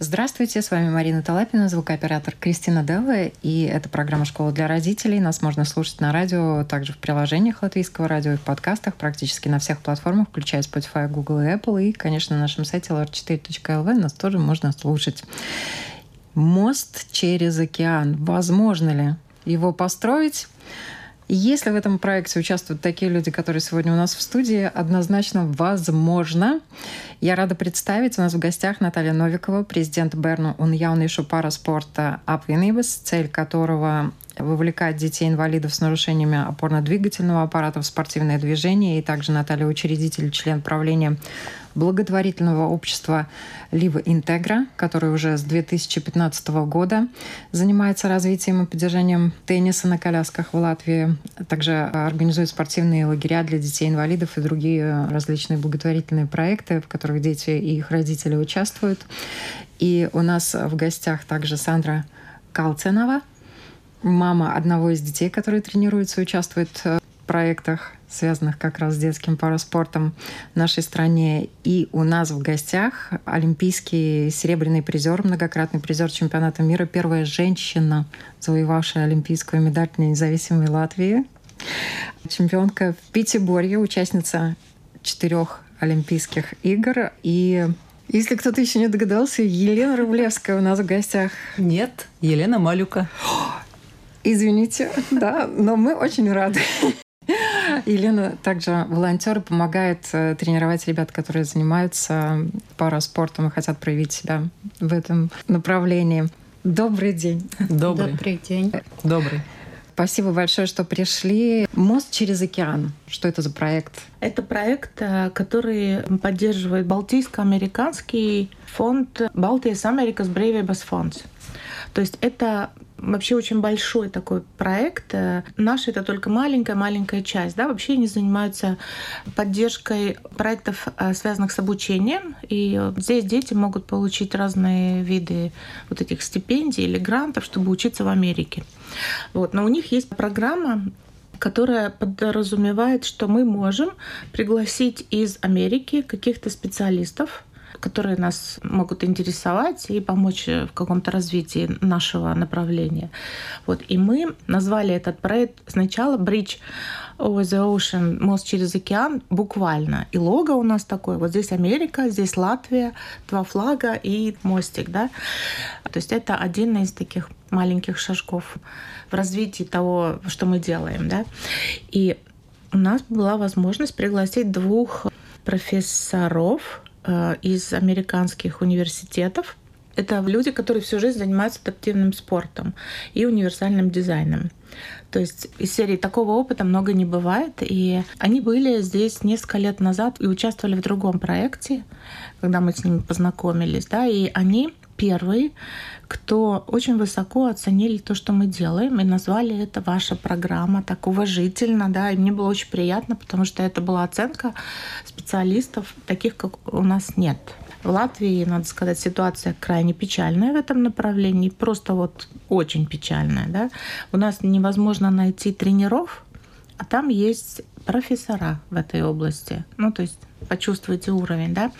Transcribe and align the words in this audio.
Здравствуйте, 0.00 0.62
с 0.62 0.70
вами 0.70 0.90
Марина 0.90 1.22
Талапина, 1.22 1.68
звукооператор 1.68 2.32
Кристина 2.38 2.84
Делла, 2.84 3.32
и 3.42 3.62
это 3.62 3.88
программа 3.88 4.26
«Школа 4.26 4.52
для 4.52 4.68
родителей». 4.68 5.18
Нас 5.18 5.42
можно 5.42 5.64
слушать 5.64 6.00
на 6.00 6.12
радио, 6.12 6.62
также 6.62 6.92
в 6.92 6.98
приложениях 6.98 7.62
латвийского 7.62 8.06
радио 8.06 8.34
и 8.34 8.36
в 8.36 8.42
подкастах 8.42 8.94
практически 8.94 9.48
на 9.48 9.58
всех 9.58 9.80
платформах, 9.80 10.28
включая 10.28 10.62
Spotify, 10.62 11.08
Google 11.08 11.40
и 11.40 11.46
Apple, 11.46 11.82
и, 11.82 11.92
конечно, 11.92 12.36
на 12.36 12.42
нашем 12.42 12.64
сайте 12.64 12.90
lr4.lv 12.90 13.94
нас 13.94 14.12
тоже 14.12 14.38
можно 14.38 14.70
слушать. 14.70 15.24
Мост 16.36 17.10
через 17.10 17.58
океан. 17.58 18.14
Возможно 18.24 18.90
ли 18.90 19.16
его 19.46 19.72
построить? 19.72 20.46
Если 21.30 21.68
в 21.68 21.76
этом 21.76 21.98
проекте 21.98 22.40
участвуют 22.40 22.80
такие 22.80 23.10
люди, 23.10 23.30
которые 23.30 23.60
сегодня 23.60 23.92
у 23.92 23.96
нас 23.96 24.14
в 24.14 24.22
студии, 24.22 24.70
однозначно 24.72 25.44
возможно. 25.44 26.60
Я 27.20 27.36
рада 27.36 27.54
представить, 27.54 28.18
у 28.18 28.22
нас 28.22 28.32
в 28.32 28.38
гостях 28.38 28.80
Наталья 28.80 29.12
Новикова, 29.12 29.62
президент 29.62 30.14
Берну 30.14 30.54
Уньяунишу 30.56 31.24
пара 31.24 31.50
спорта 31.50 32.20
Апвинибас, 32.24 32.86
цель 32.86 33.28
которого 33.28 34.12
вовлекать 34.38 34.96
детей-инвалидов 34.96 35.74
с 35.74 35.80
нарушениями 35.80 36.38
опорно-двигательного 36.48 37.42
аппарата 37.42 37.80
в 37.80 37.86
спортивное 37.86 38.38
движение. 38.38 38.98
И 38.98 39.02
также 39.02 39.32
Наталья 39.32 39.66
учредитель, 39.66 40.30
член 40.30 40.60
правления 40.60 41.16
благотворительного 41.74 42.68
общества 42.68 43.28
Лива 43.70 43.98
Интегра, 43.98 44.66
который 44.76 45.12
уже 45.12 45.38
с 45.38 45.42
2015 45.42 46.48
года 46.66 47.06
занимается 47.52 48.08
развитием 48.08 48.62
и 48.62 48.66
поддержанием 48.66 49.32
тенниса 49.46 49.86
на 49.86 49.98
колясках 49.98 50.52
в 50.52 50.56
Латвии. 50.56 51.16
Также 51.48 51.84
организует 51.84 52.48
спортивные 52.48 53.06
лагеря 53.06 53.44
для 53.44 53.58
детей-инвалидов 53.58 54.36
и 54.36 54.40
другие 54.40 55.06
различные 55.06 55.58
благотворительные 55.58 56.26
проекты, 56.26 56.80
в 56.80 56.88
которых 56.88 57.20
дети 57.20 57.50
и 57.50 57.76
их 57.76 57.90
родители 57.90 58.34
участвуют. 58.34 59.00
И 59.78 60.08
у 60.12 60.22
нас 60.22 60.54
в 60.54 60.74
гостях 60.74 61.24
также 61.24 61.56
Сандра 61.56 62.04
Калценова, 62.52 63.20
мама 64.02 64.54
одного 64.54 64.90
из 64.90 65.00
детей, 65.00 65.30
который 65.30 65.60
тренируется, 65.60 66.20
участвует 66.20 66.70
в 66.84 67.00
проектах, 67.26 67.92
связанных 68.08 68.58
как 68.58 68.78
раз 68.78 68.94
с 68.94 68.98
детским 68.98 69.36
параспортом 69.36 70.14
в 70.54 70.56
нашей 70.56 70.82
стране. 70.82 71.48
И 71.64 71.88
у 71.92 72.04
нас 72.04 72.30
в 72.30 72.38
гостях 72.38 73.10
олимпийский 73.24 74.30
серебряный 74.30 74.82
призер, 74.82 75.24
многократный 75.24 75.80
призер 75.80 76.10
чемпионата 76.10 76.62
мира, 76.62 76.86
первая 76.86 77.24
женщина, 77.24 78.06
завоевавшая 78.40 79.04
олимпийскую 79.04 79.60
медаль 79.62 79.90
независимой 79.98 80.68
Латвии. 80.68 81.24
Чемпионка 82.28 82.94
в 82.94 83.12
Пятиборье, 83.12 83.78
участница 83.78 84.56
четырех 85.02 85.60
Олимпийских 85.80 86.54
игр 86.64 87.12
и 87.22 87.68
если 88.10 88.36
кто-то 88.36 88.58
еще 88.62 88.78
не 88.78 88.88
догадался, 88.88 89.42
Елена 89.42 89.94
Рублевская 89.94 90.56
у 90.56 90.62
нас 90.62 90.78
в 90.78 90.86
гостях. 90.86 91.30
Нет, 91.58 92.06
Елена 92.22 92.58
Малюка. 92.58 93.06
Извините, 94.30 94.90
да, 95.10 95.46
но 95.46 95.76
мы 95.76 95.94
очень 95.94 96.30
рады. 96.30 96.60
Елена 97.86 98.36
также 98.42 98.84
волонтер 98.90 99.40
помогает 99.40 100.06
э, 100.12 100.34
тренировать 100.38 100.86
ребят, 100.86 101.12
которые 101.12 101.44
занимаются 101.44 102.46
параспортом 102.76 103.46
и 103.46 103.50
хотят 103.50 103.78
проявить 103.78 104.12
себя 104.12 104.42
в 104.80 104.92
этом 104.92 105.30
направлении. 105.46 106.28
Добрый 106.62 107.14
день. 107.14 107.48
Добрый. 107.70 108.12
Добрый 108.12 108.40
день. 108.46 108.72
Добрый. 109.02 109.40
Спасибо 109.94 110.32
большое, 110.32 110.66
что 110.66 110.84
пришли. 110.84 111.66
Мост 111.72 112.10
через 112.10 112.42
океан. 112.42 112.92
Что 113.06 113.28
это 113.28 113.40
за 113.40 113.50
проект? 113.50 113.94
Это 114.20 114.42
проект, 114.42 115.00
э, 115.00 115.30
который 115.30 116.02
поддерживает 116.18 116.86
Балтийско-американский 116.86 118.50
фонд 118.66 119.22
Балтийс 119.32 119.86
Америкас 119.86 120.28
Брейвебас 120.28 120.82
фонд. 120.82 121.24
То 121.94 122.02
есть 122.02 122.18
это 122.20 122.70
вообще 122.98 123.36
очень 123.36 123.60
большой 123.60 124.08
такой 124.08 124.42
проект. 124.56 125.14
Э, 125.14 125.42
наш 125.56 125.88
это 125.88 126.02
только 126.02 126.30
маленькая-маленькая 126.30 127.22
часть. 127.22 127.56
Да? 127.56 127.68
Вообще 127.68 127.94
они 127.94 128.06
занимаются 128.06 128.76
поддержкой 129.34 130.18
проектов, 130.36 130.88
э, 130.96 131.14
связанных 131.14 131.52
с 131.52 131.58
обучением. 131.58 132.36
И 132.48 132.80
здесь 132.96 133.24
дети 133.24 133.54
могут 133.54 133.86
получить 133.86 134.34
разные 134.34 135.02
виды 135.02 135.52
вот 135.88 136.00
этих 136.00 136.22
стипендий 136.22 136.84
или 136.84 136.98
грантов, 136.98 137.44
чтобы 137.44 137.70
учиться 137.70 138.04
в 138.04 138.08
Америке. 138.08 138.64
Вот. 139.32 139.54
Но 139.54 139.64
у 139.64 139.68
них 139.68 139.92
есть 139.92 140.08
программа 140.08 140.82
которая 141.38 141.90
подразумевает, 141.90 143.04
что 143.04 143.28
мы 143.28 143.44
можем 143.44 143.90
пригласить 144.32 145.06
из 145.10 145.38
Америки 145.40 146.02
каких-то 146.02 146.50
специалистов, 146.50 147.44
которые 147.80 148.16
нас 148.16 148.58
могут 148.62 149.04
интересовать 149.04 149.86
и 149.90 150.00
помочь 150.00 150.46
в 150.46 150.68
каком-то 150.74 151.10
развитии 151.10 151.76
нашего 151.80 152.34
направления. 152.34 153.10
Вот. 153.66 153.82
И 153.88 153.98
мы 153.98 154.34
назвали 154.46 154.94
этот 154.94 155.20
проект 155.20 155.62
сначала 155.66 156.16
«Bridge 156.16 156.58
over 157.18 157.42
the 157.42 157.58
Ocean», 157.58 158.20
«Мост 158.20 158.46
через 158.46 158.74
океан», 158.74 159.22
буквально. 159.30 160.06
И 160.12 160.18
лого 160.18 160.52
у 160.52 160.62
нас 160.62 160.84
такое. 160.84 161.18
Вот 161.18 161.30
здесь 161.30 161.52
Америка, 161.52 162.08
здесь 162.08 162.36
Латвия, 162.36 162.92
два 163.28 163.44
флага 163.44 163.94
и 163.94 164.36
мостик. 164.42 164.90
Да? 164.90 165.10
То 165.84 165.98
есть 165.98 166.12
это 166.12 166.36
один 166.36 166.76
из 166.78 166.92
таких 166.92 167.30
маленьких 167.50 167.98
шажков 167.98 168.56
в 169.10 169.14
развитии 169.14 169.64
того, 169.64 170.20
что 170.26 170.46
мы 170.46 170.58
делаем. 170.58 171.08
Да? 171.08 171.24
И 171.90 172.18
у 172.72 172.78
нас 172.78 173.02
была 173.08 173.36
возможность 173.36 173.94
пригласить 173.94 174.50
двух 174.50 175.06
профессоров 175.44 176.82
Э, 176.82 176.87
из 177.42 177.72
американских 177.72 178.60
университетов. 178.60 179.56
Это 179.96 180.20
люди, 180.20 180.52
которые 180.52 180.82
всю 180.82 181.00
жизнь 181.00 181.18
занимаются 181.18 181.60
адаптивным 181.62 182.12
спортом 182.12 182.74
и 183.14 183.24
универсальным 183.24 183.90
дизайном. 183.90 184.50
То 185.10 185.18
есть 185.18 185.48
из 185.58 185.72
серии 185.72 185.96
такого 185.96 186.32
опыта 186.32 186.64
много 186.64 186.92
не 186.92 187.04
бывает. 187.04 187.54
И 187.60 188.02
они 188.18 188.40
были 188.40 188.80
здесь 188.80 189.24
несколько 189.24 189.58
лет 189.58 189.80
назад 189.80 190.16
и 190.20 190.26
участвовали 190.26 190.76
в 190.76 190.82
другом 190.82 191.18
проекте, 191.18 191.82
когда 192.40 192.60
мы 192.60 192.72
с 192.72 192.84
ними 192.84 193.00
познакомились. 193.00 193.86
Да, 193.86 194.06
и 194.06 194.30
они 194.34 194.74
первые, 194.98 195.52
кто 196.08 196.64
очень 196.66 196.98
высоко 196.98 197.46
оценили 197.46 197.98
то, 197.98 198.14
что 198.14 198.32
мы 198.32 198.46
делаем, 198.46 199.00
и 199.00 199.04
назвали 199.04 199.56
это 199.56 199.80
ваша 199.80 200.16
программа 200.16 200.82
так 200.82 201.06
уважительно, 201.06 201.90
да, 201.90 202.10
и 202.10 202.16
мне 202.16 202.32
было 202.32 202.48
очень 202.48 202.68
приятно, 202.68 203.16
потому 203.16 203.46
что 203.46 203.62
это 203.62 203.80
была 203.80 204.04
оценка 204.04 204.52
специалистов, 205.06 205.94
таких, 206.06 206.36
как 206.36 206.58
у 206.74 206.82
нас 206.82 207.16
нет. 207.16 207.38
В 207.84 207.90
Латвии, 207.90 208.44
надо 208.44 208.64
сказать, 208.64 208.98
ситуация 208.98 209.54
крайне 209.58 209.94
печальная 209.94 210.52
в 210.52 210.56
этом 210.56 210.82
направлении, 210.82 211.48
просто 211.48 211.94
вот 211.94 212.28
очень 212.48 212.86
печальная. 212.86 213.46
Да? 213.46 213.70
У 214.10 214.16
нас 214.16 214.42
невозможно 214.42 215.10
найти 215.10 215.52
тренеров, 215.52 216.24
а 216.76 216.84
там 216.84 217.08
есть 217.08 217.62
профессора 217.84 218.60
в 218.70 218.74
этой 218.74 219.02
области. 219.02 219.64
Ну, 219.76 219.92
то 219.92 220.02
есть 220.02 220.18
почувствуйте 220.48 221.12
уровень, 221.12 221.54
да. 221.54 221.72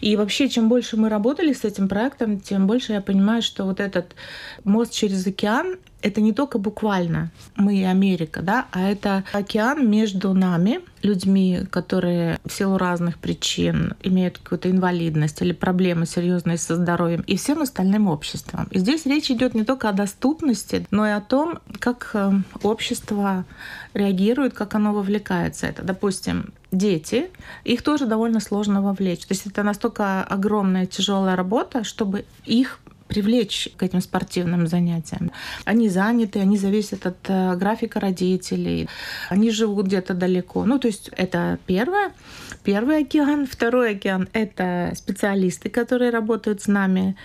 И 0.00 0.16
вообще, 0.16 0.48
чем 0.48 0.68
больше 0.68 0.96
мы 0.96 1.08
работали 1.08 1.52
с 1.52 1.64
этим 1.64 1.88
проектом, 1.88 2.40
тем 2.40 2.66
больше 2.66 2.92
я 2.92 3.00
понимаю, 3.00 3.42
что 3.42 3.64
вот 3.64 3.80
этот 3.80 4.14
мост 4.64 4.92
через 4.92 5.26
океан 5.26 5.76
это 6.02 6.20
не 6.20 6.32
только 6.32 6.58
буквально 6.58 7.30
мы 7.56 7.78
и 7.78 7.82
Америка, 7.82 8.42
да, 8.42 8.66
а 8.70 8.88
это 8.88 9.24
океан 9.32 9.88
между 9.88 10.32
нами, 10.32 10.80
людьми, 11.02 11.60
которые 11.70 12.38
в 12.44 12.52
силу 12.52 12.78
разных 12.78 13.18
причин 13.18 13.94
имеют 14.02 14.38
какую-то 14.38 14.70
инвалидность 14.70 15.40
или 15.42 15.52
проблемы 15.52 16.06
серьезные 16.06 16.58
со 16.58 16.76
здоровьем, 16.76 17.22
и 17.26 17.36
всем 17.36 17.60
остальным 17.62 18.08
обществом. 18.08 18.68
И 18.70 18.78
здесь 18.78 19.06
речь 19.06 19.30
идет 19.30 19.54
не 19.54 19.64
только 19.64 19.88
о 19.88 19.92
доступности, 19.92 20.86
но 20.90 21.06
и 21.06 21.10
о 21.10 21.20
том, 21.20 21.58
как 21.78 22.10
э, 22.14 22.32
общество 22.62 23.44
реагирует, 23.94 24.54
как 24.54 24.74
оно 24.74 24.92
вовлекается. 24.92 25.66
Это, 25.66 25.82
допустим, 25.82 26.52
дети, 26.70 27.30
их 27.64 27.82
тоже 27.82 28.06
довольно 28.06 28.40
сложно 28.40 28.82
вовлечь. 28.82 29.26
То 29.26 29.34
есть 29.34 29.46
это 29.46 29.62
настолько 29.62 30.22
огромная 30.22 30.86
тяжелая 30.86 31.36
работа, 31.36 31.84
чтобы 31.84 32.24
их 32.44 32.80
привлечь 33.10 33.68
к 33.76 33.82
этим 33.82 34.00
спортивным 34.00 34.68
занятиям. 34.68 35.32
Они 35.64 35.88
заняты, 35.88 36.38
они 36.38 36.56
зависят 36.56 37.06
от 37.06 37.16
э, 37.26 37.56
графика 37.56 37.98
родителей, 37.98 38.88
они 39.28 39.50
живут 39.50 39.86
где-то 39.86 40.14
далеко. 40.14 40.64
Ну, 40.64 40.78
то 40.78 40.86
есть 40.86 41.10
это 41.16 41.58
первое. 41.66 42.12
Первый 42.62 42.98
океан. 42.98 43.46
Второй 43.46 43.92
океан— 43.96 44.28
это 44.32 44.92
специалисты, 44.94 45.70
которые 45.70 46.10
работают 46.10 46.62
с 46.62 46.68
нами. 46.68 47.16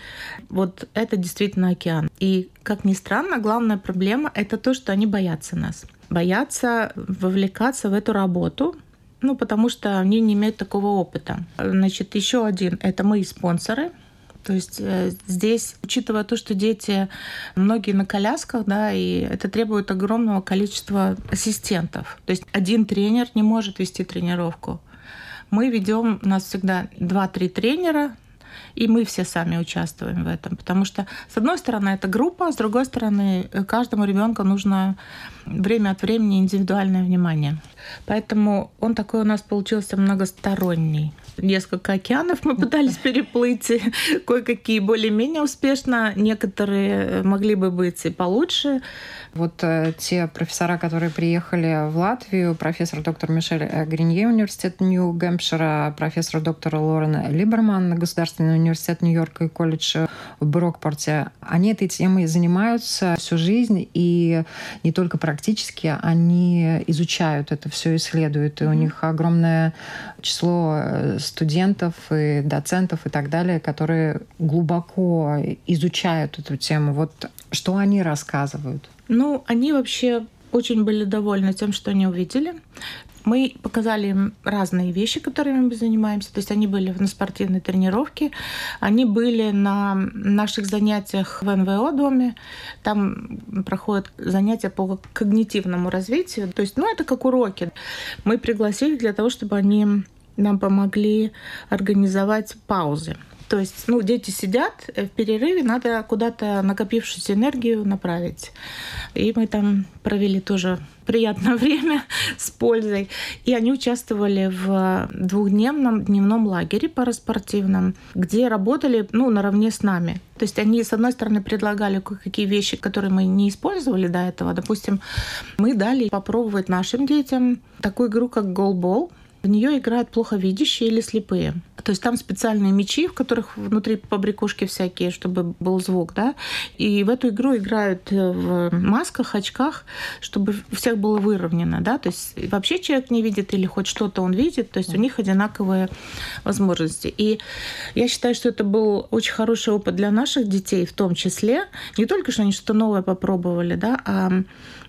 Вот 0.50 0.88
это 0.96 1.18
действительно 1.18 1.70
океан. 1.70 2.10
И, 2.20 2.50
как 2.64 2.84
ни 2.84 2.94
странно, 2.94 3.38
главная 3.38 3.78
проблема— 3.78 4.31
это 4.34 4.58
то, 4.58 4.74
что 4.74 4.92
они 4.92 5.06
боятся 5.06 5.56
нас. 5.56 5.86
Боятся 6.10 6.94
вовлекаться 6.96 7.90
в 7.90 7.94
эту 7.94 8.14
работу, 8.14 8.75
ну, 9.22 9.36
потому 9.36 9.70
что 9.70 10.00
они 10.00 10.20
не 10.20 10.34
имеют 10.34 10.58
такого 10.58 10.88
опыта. 10.88 11.40
Значит, 11.58 12.16
еще 12.16 12.46
один— 12.46 12.78
это 12.82 13.04
мы 13.04 13.24
спонсоры— 13.24 13.92
то 14.46 14.54
есть 14.54 14.78
э, 14.80 15.12
здесь, 15.26 15.76
учитывая 15.82 16.24
то, 16.24 16.38
что 16.38 16.54
дети 16.54 17.10
многие 17.56 17.94
на 17.94 18.06
колясках, 18.06 18.66
да, 18.66 18.92
и 18.94 19.22
это 19.22 19.50
требует 19.50 19.90
огромного 19.90 20.40
количества 20.42 21.18
ассистентов. 21.32 22.20
То 22.26 22.32
есть 22.32 22.44
один 22.52 22.86
тренер 22.86 23.28
не 23.34 23.42
может 23.42 23.80
вести 23.80 24.04
тренировку. 24.04 24.80
Мы 25.50 25.70
ведем, 25.70 26.20
у 26.22 26.28
нас 26.28 26.44
всегда 26.44 26.88
2-3 27.00 27.50
тренера, 27.50 28.16
и 28.75 28.88
мы 28.88 29.06
все 29.06 29.25
сами 29.25 29.57
участвуем 29.57 30.24
в 30.24 30.28
этом. 30.28 30.56
Потому 30.56 30.86
что, 30.86 31.07
с 31.30 31.38
одной 31.38 31.57
стороны, 31.57 31.90
это 31.90 32.07
группа, 32.07 32.52
с 32.52 32.56
другой 32.56 32.86
стороны, 32.86 33.50
каждому 33.68 34.06
ребенку 34.06 34.44
нужно 34.44 34.96
время 35.46 35.92
от 35.92 36.02
времени 36.02 36.40
индивидуальное 36.40 37.04
внимание. 37.04 37.57
Поэтому 38.06 38.72
он 38.80 38.96
такой 38.96 39.22
у 39.22 39.25
нас 39.25 39.42
получился 39.42 39.98
многосторонний. 39.98 41.13
Несколько 41.38 41.94
океанов 41.94 42.46
мы 42.46 42.56
пытались 42.56 42.98
переплыть, 42.98 43.72
кое-какие 44.26 44.80
более-менее 44.80 45.42
успешно, 45.42 46.14
некоторые 46.16 47.24
могли 47.24 47.56
бы 47.56 47.72
быть 47.72 48.06
и 48.06 48.10
получше. 48.10 48.82
Вот 49.34 49.64
э, 49.64 49.92
те 49.98 50.28
профессора, 50.28 50.78
которые 50.78 51.12
приехали 51.12 51.90
в 51.90 51.98
Латвию, 51.98 52.56
профессор 52.56 53.02
доктор 53.02 53.32
Мишель 53.32 53.68
Гринье, 53.86 54.28
университет 54.28 54.80
Нью-Гэмпшира, 54.80 55.94
профессор 55.98 56.40
доктор 56.40 56.76
Лорен 56.76 57.32
Либерман, 57.32 57.96
Государственный 57.96 58.56
университет 58.56 59.02
Нью-Йорка 59.02 59.46
и 59.46 59.50
колледж 59.50 60.08
в 60.40 60.46
Брокпорте, 60.46 61.32
они 61.42 61.74
этой 61.74 61.90
темой 61.90 62.28
занимаются 62.28 63.16
всю 63.18 63.38
жизнь, 63.38 63.90
и 63.94 64.44
не 64.84 64.92
только 64.92 65.18
практически, 65.18 65.96
они 66.02 66.84
изучают 66.88 67.52
это 67.52 67.70
все, 67.70 67.98
исследуют, 67.98 68.62
и 68.62 68.66
у 68.66 68.74
них 68.74 69.04
огромное 69.04 69.74
число 70.22 70.78
э, 70.78 71.18
студентов 71.25 71.94
и 72.12 72.42
доцентов 72.44 73.06
и 73.06 73.10
так 73.10 73.30
далее, 73.30 73.60
которые 73.60 74.22
глубоко 74.39 75.38
изучают 75.68 76.39
эту 76.39 76.57
тему. 76.57 76.94
Вот 76.94 77.30
что 77.51 77.77
они 77.77 78.01
рассказывают? 78.01 78.89
Ну, 79.07 79.44
они 79.48 79.74
вообще 79.74 80.25
очень 80.51 80.83
были 80.83 81.04
довольны 81.04 81.54
тем, 81.54 81.74
что 81.74 81.92
они 81.92 82.07
увидели. 82.07 82.54
Мы 83.25 83.56
показали 83.63 84.07
им 84.07 84.33
разные 84.44 84.92
вещи, 84.92 85.19
которыми 85.19 85.60
мы 85.60 85.75
занимаемся. 85.75 86.31
То 86.31 86.38
есть 86.38 86.51
они 86.51 86.68
были 86.68 86.94
на 86.98 87.07
спортивной 87.07 87.60
тренировке, 87.60 88.31
они 88.80 89.04
были 89.04 89.50
на 89.50 89.95
наших 89.95 90.68
занятиях 90.68 91.42
в 91.42 91.56
НВО 91.56 91.92
доме. 91.92 92.36
Там 92.83 93.39
проходят 93.66 94.12
занятия 94.18 94.69
по 94.69 95.00
когнитивному 95.13 95.89
развитию. 95.89 96.54
То 96.54 96.62
есть, 96.62 96.77
ну, 96.77 96.92
это 96.92 97.04
как 97.04 97.25
уроки. 97.25 97.72
Мы 98.25 98.38
пригласили 98.38 98.95
для 98.95 99.12
того, 99.12 99.31
чтобы 99.31 99.57
они 99.57 100.04
нам 100.38 100.60
помогли 100.60 101.32
организовать 101.70 102.56
паузы. 102.68 103.18
То 103.48 103.60
есть, 103.60 103.84
ну, 103.88 104.02
дети 104.02 104.32
сидят, 104.32 104.90
э, 104.96 105.06
в 105.06 105.10
перерыве 105.10 105.64
надо 105.64 106.04
куда-то 106.04 106.62
накопившуюся 106.64 107.34
энергию 107.34 107.86
направить. 107.86 108.52
И 109.14 109.32
мы 109.36 109.46
там 109.46 109.86
провели 110.02 110.40
тоже 110.40 110.80
приятное 111.06 111.56
время 111.58 112.04
с 112.38 112.50
пользой. 112.50 113.10
И 113.44 113.54
они 113.54 113.72
участвовали 113.72 114.52
в 114.52 115.10
двухдневном 115.14 116.04
дневном 116.04 116.48
лагере 116.48 116.90
параспортивном, 116.90 117.96
где 118.16 118.48
работали 118.48 119.08
ну, 119.12 119.30
наравне 119.30 119.70
с 119.70 119.84
нами. 119.84 120.22
То 120.38 120.44
есть 120.44 120.58
они, 120.58 120.84
с 120.84 120.92
одной 120.92 121.12
стороны, 121.12 121.42
предлагали 121.42 122.00
какие 122.00 122.48
вещи, 122.48 122.78
которые 122.78 123.12
мы 123.12 123.26
не 123.26 123.50
использовали 123.50 124.08
до 124.08 124.20
этого. 124.20 124.54
Допустим, 124.54 125.02
мы 125.58 125.76
дали 125.76 126.10
попробовать 126.10 126.68
нашим 126.68 127.06
детям 127.06 127.62
такую 127.80 128.10
игру, 128.10 128.28
как 128.28 128.52
голбол. 128.52 129.12
В 129.46 129.48
нее 129.48 129.78
играют 129.78 130.10
плохо 130.10 130.38
видящие 130.38 130.90
или 130.90 131.02
слепые. 131.02 131.54
То 131.84 131.92
есть 131.92 132.02
там 132.02 132.18
специальные 132.18 132.72
мечи, 132.72 133.06
в 133.08 133.14
которых 133.14 133.56
внутри 133.58 133.96
побрякушки 133.98 134.66
всякие, 134.66 135.12
чтобы 135.12 135.54
был 135.60 135.80
звук, 135.80 136.16
да. 136.16 136.34
И 136.80 137.04
в 137.04 137.10
эту 137.10 137.28
игру 137.30 137.56
играют 137.56 138.12
э, 138.12 138.32
в 138.32 138.72
масках, 138.74 139.36
очках, 139.36 139.86
чтобы 140.20 140.56
всех 140.72 140.98
было 140.98 141.20
выровнено, 141.20 141.80
да. 141.82 142.00
То 142.00 142.10
есть 142.10 142.34
вообще 142.52 142.80
человек 142.80 143.12
не 143.12 143.22
видит 143.22 143.54
или 143.54 143.68
хоть 143.68 143.86
что-то 143.86 144.24
он 144.24 144.34
видит, 144.34 144.72
то 144.72 144.80
есть 144.80 144.96
у 144.96 144.98
них 144.98 145.20
одинаковые 145.20 145.90
возможности. 146.44 147.14
И 147.16 147.40
я 147.94 148.08
считаю, 148.08 148.34
что 148.34 148.50
это 148.50 148.64
был 148.64 149.08
очень 149.12 149.34
хороший 149.34 149.74
опыт 149.74 149.96
для 149.96 150.10
наших 150.10 150.50
детей 150.50 150.88
в 150.88 150.94
том 150.94 151.14
числе. 151.14 151.66
Не 152.00 152.08
только, 152.08 152.32
что 152.32 152.42
они 152.42 152.52
что-то 152.52 152.74
новое 152.74 153.04
попробовали, 153.04 153.76
да, 153.76 154.02
а 154.06 154.32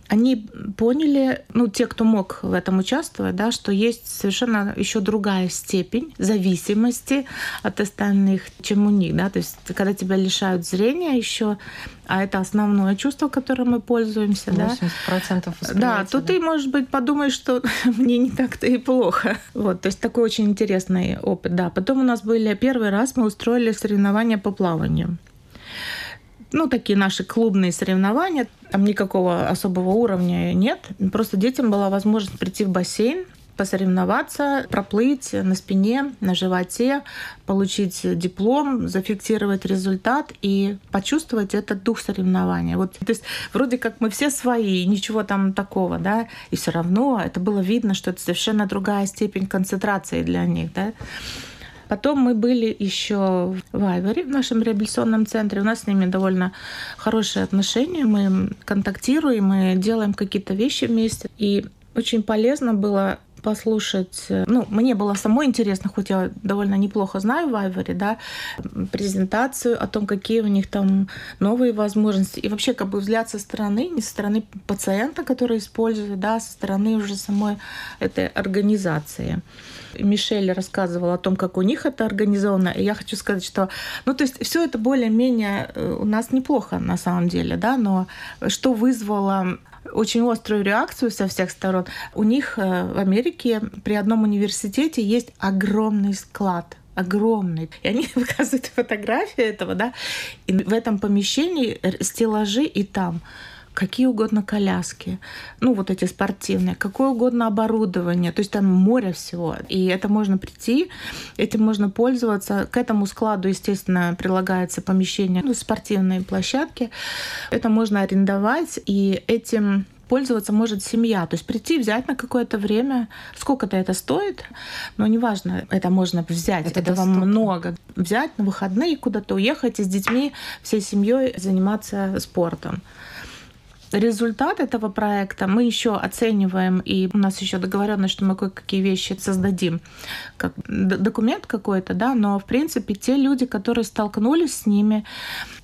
они 0.08 0.48
поняли, 0.76 1.44
ну, 1.52 1.68
те, 1.68 1.86
кто 1.86 2.04
мог 2.04 2.40
в 2.42 2.52
этом 2.52 2.78
участвовать, 2.78 3.36
да, 3.36 3.50
что 3.50 3.72
есть 3.72 4.06
совершенно 4.06 4.72
еще 4.76 5.00
другая 5.00 5.48
степень 5.48 6.14
зависимости 6.18 7.26
от 7.62 7.80
остальных, 7.80 8.42
чем 8.62 8.86
у 8.86 8.90
них, 8.90 9.16
да, 9.16 9.30
то 9.30 9.38
есть 9.38 9.56
когда 9.74 9.94
тебя 9.94 10.16
лишают 10.16 10.66
зрения 10.66 11.16
еще, 11.16 11.58
а 12.06 12.22
это 12.22 12.38
основное 12.38 12.94
чувство, 12.94 13.28
которым 13.28 13.70
мы 13.70 13.80
пользуемся, 13.80 14.50
80% 14.50 15.54
да. 15.74 15.74
Да, 15.74 16.04
то 16.04 16.20
да. 16.20 16.26
ты, 16.26 16.40
может 16.40 16.70
быть, 16.70 16.88
подумаешь, 16.88 17.32
что 17.32 17.62
мне 17.84 18.18
не 18.18 18.30
так-то 18.30 18.66
и 18.66 18.78
плохо. 18.78 19.38
Вот, 19.54 19.80
то 19.80 19.86
есть 19.86 20.00
такой 20.00 20.24
очень 20.24 20.44
интересный 20.44 21.18
опыт, 21.18 21.54
да. 21.54 21.70
Потом 21.70 22.00
у 22.00 22.04
нас 22.04 22.22
были 22.22 22.54
первый 22.54 22.90
раз 22.90 23.16
мы 23.16 23.26
устроили 23.26 23.72
соревнования 23.72 24.38
по 24.38 24.52
плаванию 24.52 25.18
ну, 26.52 26.68
такие 26.68 26.98
наши 26.98 27.24
клубные 27.24 27.72
соревнования. 27.72 28.46
Там 28.70 28.84
никакого 28.84 29.48
особого 29.48 29.90
уровня 29.90 30.52
нет. 30.52 30.80
Просто 31.12 31.36
детям 31.36 31.70
была 31.70 31.90
возможность 31.90 32.38
прийти 32.38 32.64
в 32.64 32.70
бассейн, 32.70 33.26
посоревноваться, 33.56 34.66
проплыть 34.70 35.32
на 35.32 35.54
спине, 35.54 36.12
на 36.20 36.34
животе, 36.34 37.02
получить 37.46 38.00
диплом, 38.18 38.88
зафиксировать 38.88 39.64
результат 39.64 40.32
и 40.42 40.76
почувствовать 40.90 41.54
этот 41.54 41.82
дух 41.82 42.00
соревнования. 42.00 42.76
Вот, 42.76 42.92
то 42.92 43.08
есть 43.08 43.22
вроде 43.52 43.78
как 43.78 43.96
мы 44.00 44.10
все 44.10 44.30
свои, 44.30 44.84
ничего 44.86 45.22
там 45.22 45.52
такого, 45.52 45.98
да, 45.98 46.28
и 46.50 46.56
все 46.56 46.70
равно 46.70 47.20
это 47.24 47.40
было 47.40 47.60
видно, 47.60 47.94
что 47.94 48.10
это 48.10 48.20
совершенно 48.20 48.66
другая 48.66 49.06
степень 49.06 49.46
концентрации 49.46 50.22
для 50.22 50.44
них, 50.44 50.72
да. 50.74 50.92
Потом 51.88 52.18
мы 52.18 52.34
были 52.34 52.74
еще 52.78 53.54
в 53.72 53.84
Айворе, 53.84 54.24
в 54.24 54.28
нашем 54.28 54.62
реабилитационном 54.62 55.26
центре. 55.26 55.60
У 55.60 55.64
нас 55.64 55.80
с 55.80 55.86
ними 55.86 56.06
довольно 56.06 56.52
хорошие 56.96 57.44
отношения. 57.44 58.04
Мы 58.04 58.50
контактируем, 58.64 59.44
мы 59.44 59.74
делаем 59.76 60.14
какие-то 60.14 60.54
вещи 60.54 60.86
вместе. 60.86 61.30
И 61.38 61.66
очень 61.94 62.22
полезно 62.22 62.74
было 62.74 63.18
послушать. 63.46 64.26
Ну, 64.28 64.66
мне 64.70 64.96
было 64.96 65.14
самой 65.14 65.46
интересно, 65.46 65.88
хоть 65.94 66.10
я 66.10 66.30
довольно 66.42 66.74
неплохо 66.74 67.20
знаю 67.20 67.48
в 67.48 67.54
Айворе, 67.54 67.94
да, 67.94 68.18
презентацию 68.90 69.80
о 69.80 69.86
том, 69.86 70.06
какие 70.06 70.40
у 70.40 70.48
них 70.48 70.66
там 70.66 71.08
новые 71.38 71.72
возможности. 71.72 72.40
И 72.40 72.48
вообще 72.48 72.74
как 72.74 72.88
бы 72.88 72.98
взгляд 72.98 73.30
со 73.30 73.38
стороны, 73.38 73.88
не 73.88 74.02
со 74.02 74.10
стороны 74.10 74.42
пациента, 74.66 75.22
который 75.22 75.58
использует, 75.58 76.18
да, 76.18 76.40
со 76.40 76.50
стороны 76.50 76.96
уже 76.96 77.14
самой 77.14 77.56
этой 78.00 78.26
организации. 78.26 79.40
Мишель 80.02 80.52
рассказывала 80.52 81.14
о 81.14 81.18
том, 81.18 81.36
как 81.36 81.56
у 81.56 81.62
них 81.62 81.86
это 81.86 82.06
организовано. 82.06 82.68
И 82.68 82.82
я 82.82 82.94
хочу 82.94 83.16
сказать, 83.16 83.44
что, 83.44 83.68
ну, 84.04 84.14
то 84.14 84.24
есть 84.24 84.42
все 84.44 84.64
это 84.64 84.78
более-менее 84.78 85.70
э, 85.74 85.96
у 86.00 86.04
нас 86.04 86.32
неплохо 86.32 86.78
на 86.78 86.96
самом 86.96 87.28
деле, 87.28 87.56
да, 87.56 87.76
но 87.76 88.06
что 88.48 88.72
вызвало 88.72 89.58
очень 89.92 90.28
острую 90.30 90.64
реакцию 90.64 91.10
со 91.10 91.28
всех 91.28 91.50
сторон. 91.50 91.86
У 92.14 92.22
них 92.22 92.58
э, 92.58 92.92
в 92.92 92.98
Америке 92.98 93.60
при 93.84 93.94
одном 93.94 94.22
университете 94.22 95.02
есть 95.02 95.32
огромный 95.38 96.14
склад 96.14 96.76
огромный. 96.96 97.68
И 97.82 97.88
они 97.88 98.08
показывают 98.14 98.66
фотографии 98.74 99.44
этого, 99.44 99.74
да, 99.74 99.92
и 100.46 100.52
в 100.52 100.72
этом 100.72 100.98
помещении 100.98 101.78
стеллажи 102.02 102.64
и 102.64 102.84
там 102.84 103.20
какие 103.76 104.06
угодно 104.06 104.42
коляски, 104.42 105.18
ну 105.60 105.74
вот 105.74 105.90
эти 105.90 106.06
спортивные, 106.06 106.74
какое 106.74 107.08
угодно 107.08 107.46
оборудование, 107.46 108.32
то 108.32 108.40
есть 108.40 108.50
там 108.50 108.64
море 108.64 109.12
всего. 109.12 109.56
И 109.68 109.86
это 109.86 110.08
можно 110.08 110.38
прийти, 110.38 110.88
этим 111.36 111.62
можно 111.62 111.90
пользоваться. 111.90 112.66
К 112.70 112.78
этому 112.78 113.06
складу, 113.06 113.48
естественно, 113.48 114.16
прилагается 114.18 114.80
помещение, 114.80 115.42
ну, 115.44 115.54
спортивные 115.54 116.22
площадки. 116.22 116.90
Это 117.50 117.68
можно 117.68 118.00
арендовать, 118.00 118.80
и 118.86 119.22
этим 119.26 119.84
пользоваться 120.08 120.52
может 120.52 120.82
семья. 120.82 121.26
То 121.26 121.34
есть 121.34 121.46
прийти, 121.46 121.78
взять 121.78 122.08
на 122.08 122.16
какое-то 122.16 122.58
время. 122.58 123.08
Сколько-то 123.36 123.76
это 123.76 123.92
стоит, 123.92 124.44
но 124.96 125.06
неважно, 125.06 125.66
это 125.70 125.90
можно 125.90 126.24
взять. 126.28 126.66
Это 126.66 126.80
Этого 126.80 126.96
доступно. 126.96 127.26
много. 127.26 127.74
Взять 127.96 128.30
на 128.38 128.44
выходные 128.44 128.96
куда-то 128.96 129.34
уехать 129.34 129.80
и 129.80 129.84
с 129.84 129.86
детьми, 129.88 130.32
всей 130.62 130.80
семьей 130.80 131.34
заниматься 131.36 132.16
спортом 132.20 132.82
результат 133.92 134.60
этого 134.60 134.88
проекта 134.88 135.46
мы 135.46 135.64
еще 135.64 135.96
оцениваем, 135.96 136.80
и 136.80 137.08
у 137.12 137.18
нас 137.18 137.40
еще 137.40 137.58
договоренность, 137.58 138.14
что 138.14 138.24
мы 138.24 138.36
кое-какие 138.36 138.80
вещи 138.80 139.16
создадим, 139.18 139.80
как 140.36 140.52
документ 140.66 141.46
какой-то, 141.46 141.94
да, 141.94 142.14
но 142.14 142.38
в 142.38 142.44
принципе 142.44 142.94
те 142.94 143.16
люди, 143.16 143.46
которые 143.46 143.84
столкнулись 143.84 144.54
с 144.54 144.66
ними, 144.66 145.04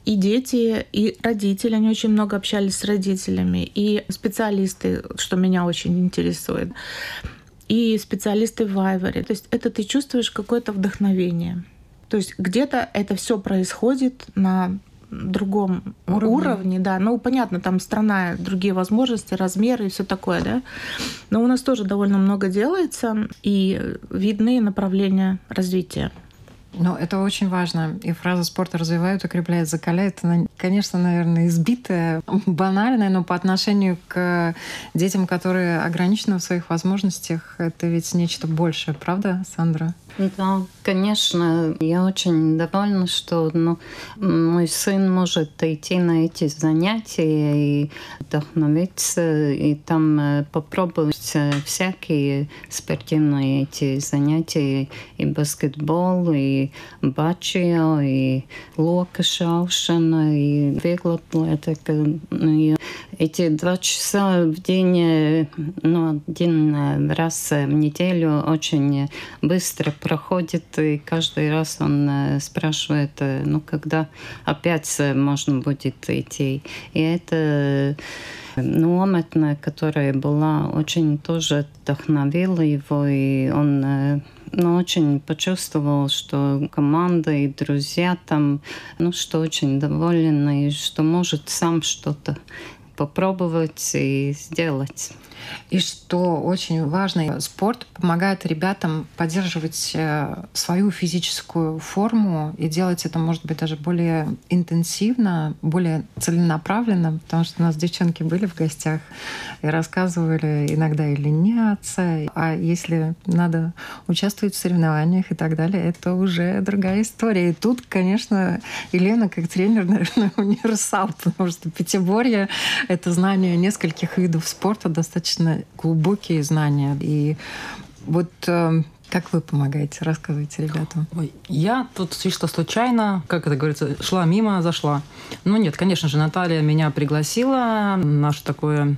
и 0.05 0.17
дети, 0.17 0.87
и 0.93 1.17
родители, 1.23 1.75
они 1.75 1.89
очень 1.89 2.11
много 2.11 2.37
общались 2.37 2.77
с 2.77 2.85
родителями, 2.85 3.71
и 3.75 4.05
специалисты, 4.09 5.03
что 5.17 5.37
меня 5.37 5.65
очень 5.65 5.99
интересует, 5.99 6.73
и 7.69 7.97
специалисты 7.99 8.67
в 8.67 8.73
Вайвере. 8.75 9.23
То 9.23 9.33
есть 9.33 9.47
это 9.51 9.71
ты 9.71 9.85
чувствуешь 9.85 10.31
какое-то 10.31 10.73
вдохновение. 10.73 11.65
То 12.09 12.19
есть 12.19 12.35
где-то 12.37 12.91
это 12.93 13.15
все 13.17 13.39
происходит 13.39 14.27
на 14.35 14.79
другом 15.13 15.95
уровне. 16.07 16.35
уровне, 16.35 16.79
да. 16.81 16.99
Ну, 16.99 17.19
понятно, 17.19 17.61
там 17.61 17.79
страна, 17.79 18.35
другие 18.39 18.73
возможности, 18.73 19.35
размеры 19.35 19.87
и 19.87 19.89
все 19.91 20.05
такое, 20.05 20.41
да. 20.41 20.63
Но 21.31 21.43
у 21.43 21.47
нас 21.47 21.61
тоже 21.61 21.85
довольно 21.85 22.19
много 22.19 22.49
делается, 22.49 23.29
и 23.43 23.97
видны 24.11 24.61
направления 24.61 25.39
развития. 25.49 26.11
Ну, 26.75 26.95
это 26.95 27.19
очень 27.19 27.49
важно. 27.49 27.99
И 28.03 28.13
фраза 28.13 28.45
«спорт 28.45 28.75
развивает, 28.75 29.25
укрепляет, 29.25 29.69
закаляет», 29.69 30.21
она, 30.23 30.47
конечно, 30.57 30.99
наверное, 30.99 31.49
избитая, 31.49 32.23
банальная, 32.47 33.11
но 33.11 33.25
по 33.25 33.35
отношению 33.35 33.99
к 34.09 34.55
детям, 34.95 35.27
которые 35.27 35.81
ограничены 35.81 36.39
в 36.39 36.43
своих 36.43 36.71
возможностях, 36.71 37.57
это 37.59 37.87
ведь 37.87 38.15
нечто 38.15 38.47
большее, 38.47 38.95
правда, 38.95 39.45
Сандра? 39.55 39.95
Да, 40.19 40.63
конечно, 40.83 41.75
я 41.81 42.05
очень 42.05 42.59
довольна, 42.59 43.07
что 43.07 43.51
ну, 43.55 43.79
мой 44.17 44.69
сын 44.69 45.11
может 45.11 45.51
идти 45.63 45.99
на 45.99 46.27
эти 46.27 46.49
занятия 46.49 47.85
и 47.85 47.91
вдохновиться, 48.21 49.51
и 49.53 49.75
там 49.75 50.21
э, 50.21 50.45
попробовать 50.53 51.33
э, 51.35 51.53
всякие 51.65 52.51
спортивные 52.69 53.63
эти 53.63 54.01
занятия, 54.01 54.89
и 55.17 55.25
баскетбол, 55.25 56.31
и 56.33 56.71
бачио, 57.01 58.01
и 58.01 58.43
лока 58.77 59.23
шаушена, 59.23 60.37
и 60.37 60.79
веглоатлетика. 60.83 61.93
И 62.31 62.77
эти 63.19 63.49
два 63.49 63.79
часа 63.79 64.45
в 64.45 64.61
день, 64.61 65.49
ну, 65.83 66.21
один 66.29 67.11
раз 67.11 67.51
в 67.51 67.73
неделю 67.73 68.41
очень 68.41 69.09
быстро 69.41 69.93
проходит, 70.03 70.79
и 70.79 70.99
каждый 70.99 71.51
раз 71.51 71.79
он 71.81 72.09
э, 72.09 72.41
спрашивает, 72.41 73.13
э, 73.21 73.43
ну, 73.47 73.61
когда 73.61 74.09
опять 74.45 75.01
можно 75.15 75.61
будет 75.61 76.11
идти. 76.11 76.63
И 76.93 77.01
это 77.01 77.97
нометная, 78.57 79.57
которая 79.57 80.13
была, 80.13 80.69
очень 80.69 81.19
тоже 81.19 81.67
вдохновила 81.83 82.61
его, 82.61 83.07
и 83.07 83.51
он 83.51 83.85
э, 83.85 84.21
ну, 84.53 84.77
очень 84.77 85.21
почувствовал, 85.21 86.09
что 86.09 86.69
команда 86.73 87.33
и 87.33 87.49
друзья 87.49 88.19
там, 88.27 88.61
ну, 88.99 89.13
что 89.13 89.41
очень 89.41 89.79
доволен, 89.81 90.49
и 90.51 90.71
что 90.71 91.03
может 91.03 91.49
сам 91.49 91.81
что-то 91.83 92.37
попробовать 92.97 93.93
и 93.95 94.35
сделать. 94.37 95.13
И 95.71 95.79
что 95.79 96.41
очень 96.41 96.87
важно, 96.87 97.41
спорт 97.41 97.87
помогает 97.95 98.45
ребятам 98.47 99.07
поддерживать 99.17 99.93
э, 99.95 100.45
свою 100.53 100.91
физическую 100.91 101.79
форму 101.79 102.55
и 102.59 102.69
делать 102.69 103.07
это, 103.07 103.19
может 103.19 103.45
быть, 103.45 103.59
даже 103.59 103.77
более 103.77 104.29
интенсивно, 104.51 105.55
более 105.63 106.05
целенаправленно, 106.21 107.19
потому 107.25 107.45
что 107.45 107.63
у 107.63 107.67
нас 107.67 107.77
девчонки 107.77 108.23
были 108.23 108.47
в 108.47 108.55
гостях 108.55 109.01
и 109.63 109.67
рассказывали 109.67 110.67
иногда 110.69 111.09
и 111.09 111.17
ленятся, 111.17 112.29
а 112.35 112.55
если 112.55 113.15
надо 113.27 113.73
участвовать 114.09 114.55
в 114.55 114.59
соревнованиях 114.59 115.31
и 115.31 115.35
так 115.35 115.57
далее, 115.57 115.85
это 115.85 116.15
уже 116.15 116.61
другая 116.61 117.03
история. 117.03 117.51
И 117.51 117.53
тут, 117.53 117.83
конечно, 117.89 118.61
Елена 118.93 119.29
как 119.29 119.49
тренер, 119.49 119.85
наверное, 119.87 120.33
универсал, 120.37 121.09
потому 121.09 121.51
что 121.51 121.71
пятиборье— 121.71 122.49
это 122.89 123.13
знание 123.13 123.57
нескольких 123.57 124.19
видов 124.19 124.47
спорта 124.47 124.89
достаточно 124.89 125.32
достаточно 125.33 125.65
глубокие 125.77 126.43
знания. 126.43 126.97
И 127.01 127.37
вот 128.07 128.31
э, 128.47 128.83
как 129.09 129.33
вы 129.33 129.41
помогаете? 129.41 129.99
Рассказывайте 130.03 130.63
ребятам. 130.63 131.07
Ой, 131.17 131.33
я 131.49 131.89
тут 131.95 132.17
чисто 132.17 132.47
случайно, 132.47 133.23
как 133.29 133.47
это 133.47 133.57
говорится, 133.57 134.03
шла 134.03 134.25
мимо, 134.25 134.63
зашла. 134.63 135.03
Ну 135.45 135.57
нет, 135.57 135.77
конечно 135.77 136.09
же, 136.09 136.19
Наталья 136.19 136.61
меня 136.61 136.91
пригласила. 136.91 137.97
Наше 137.97 138.45
такое 138.45 138.97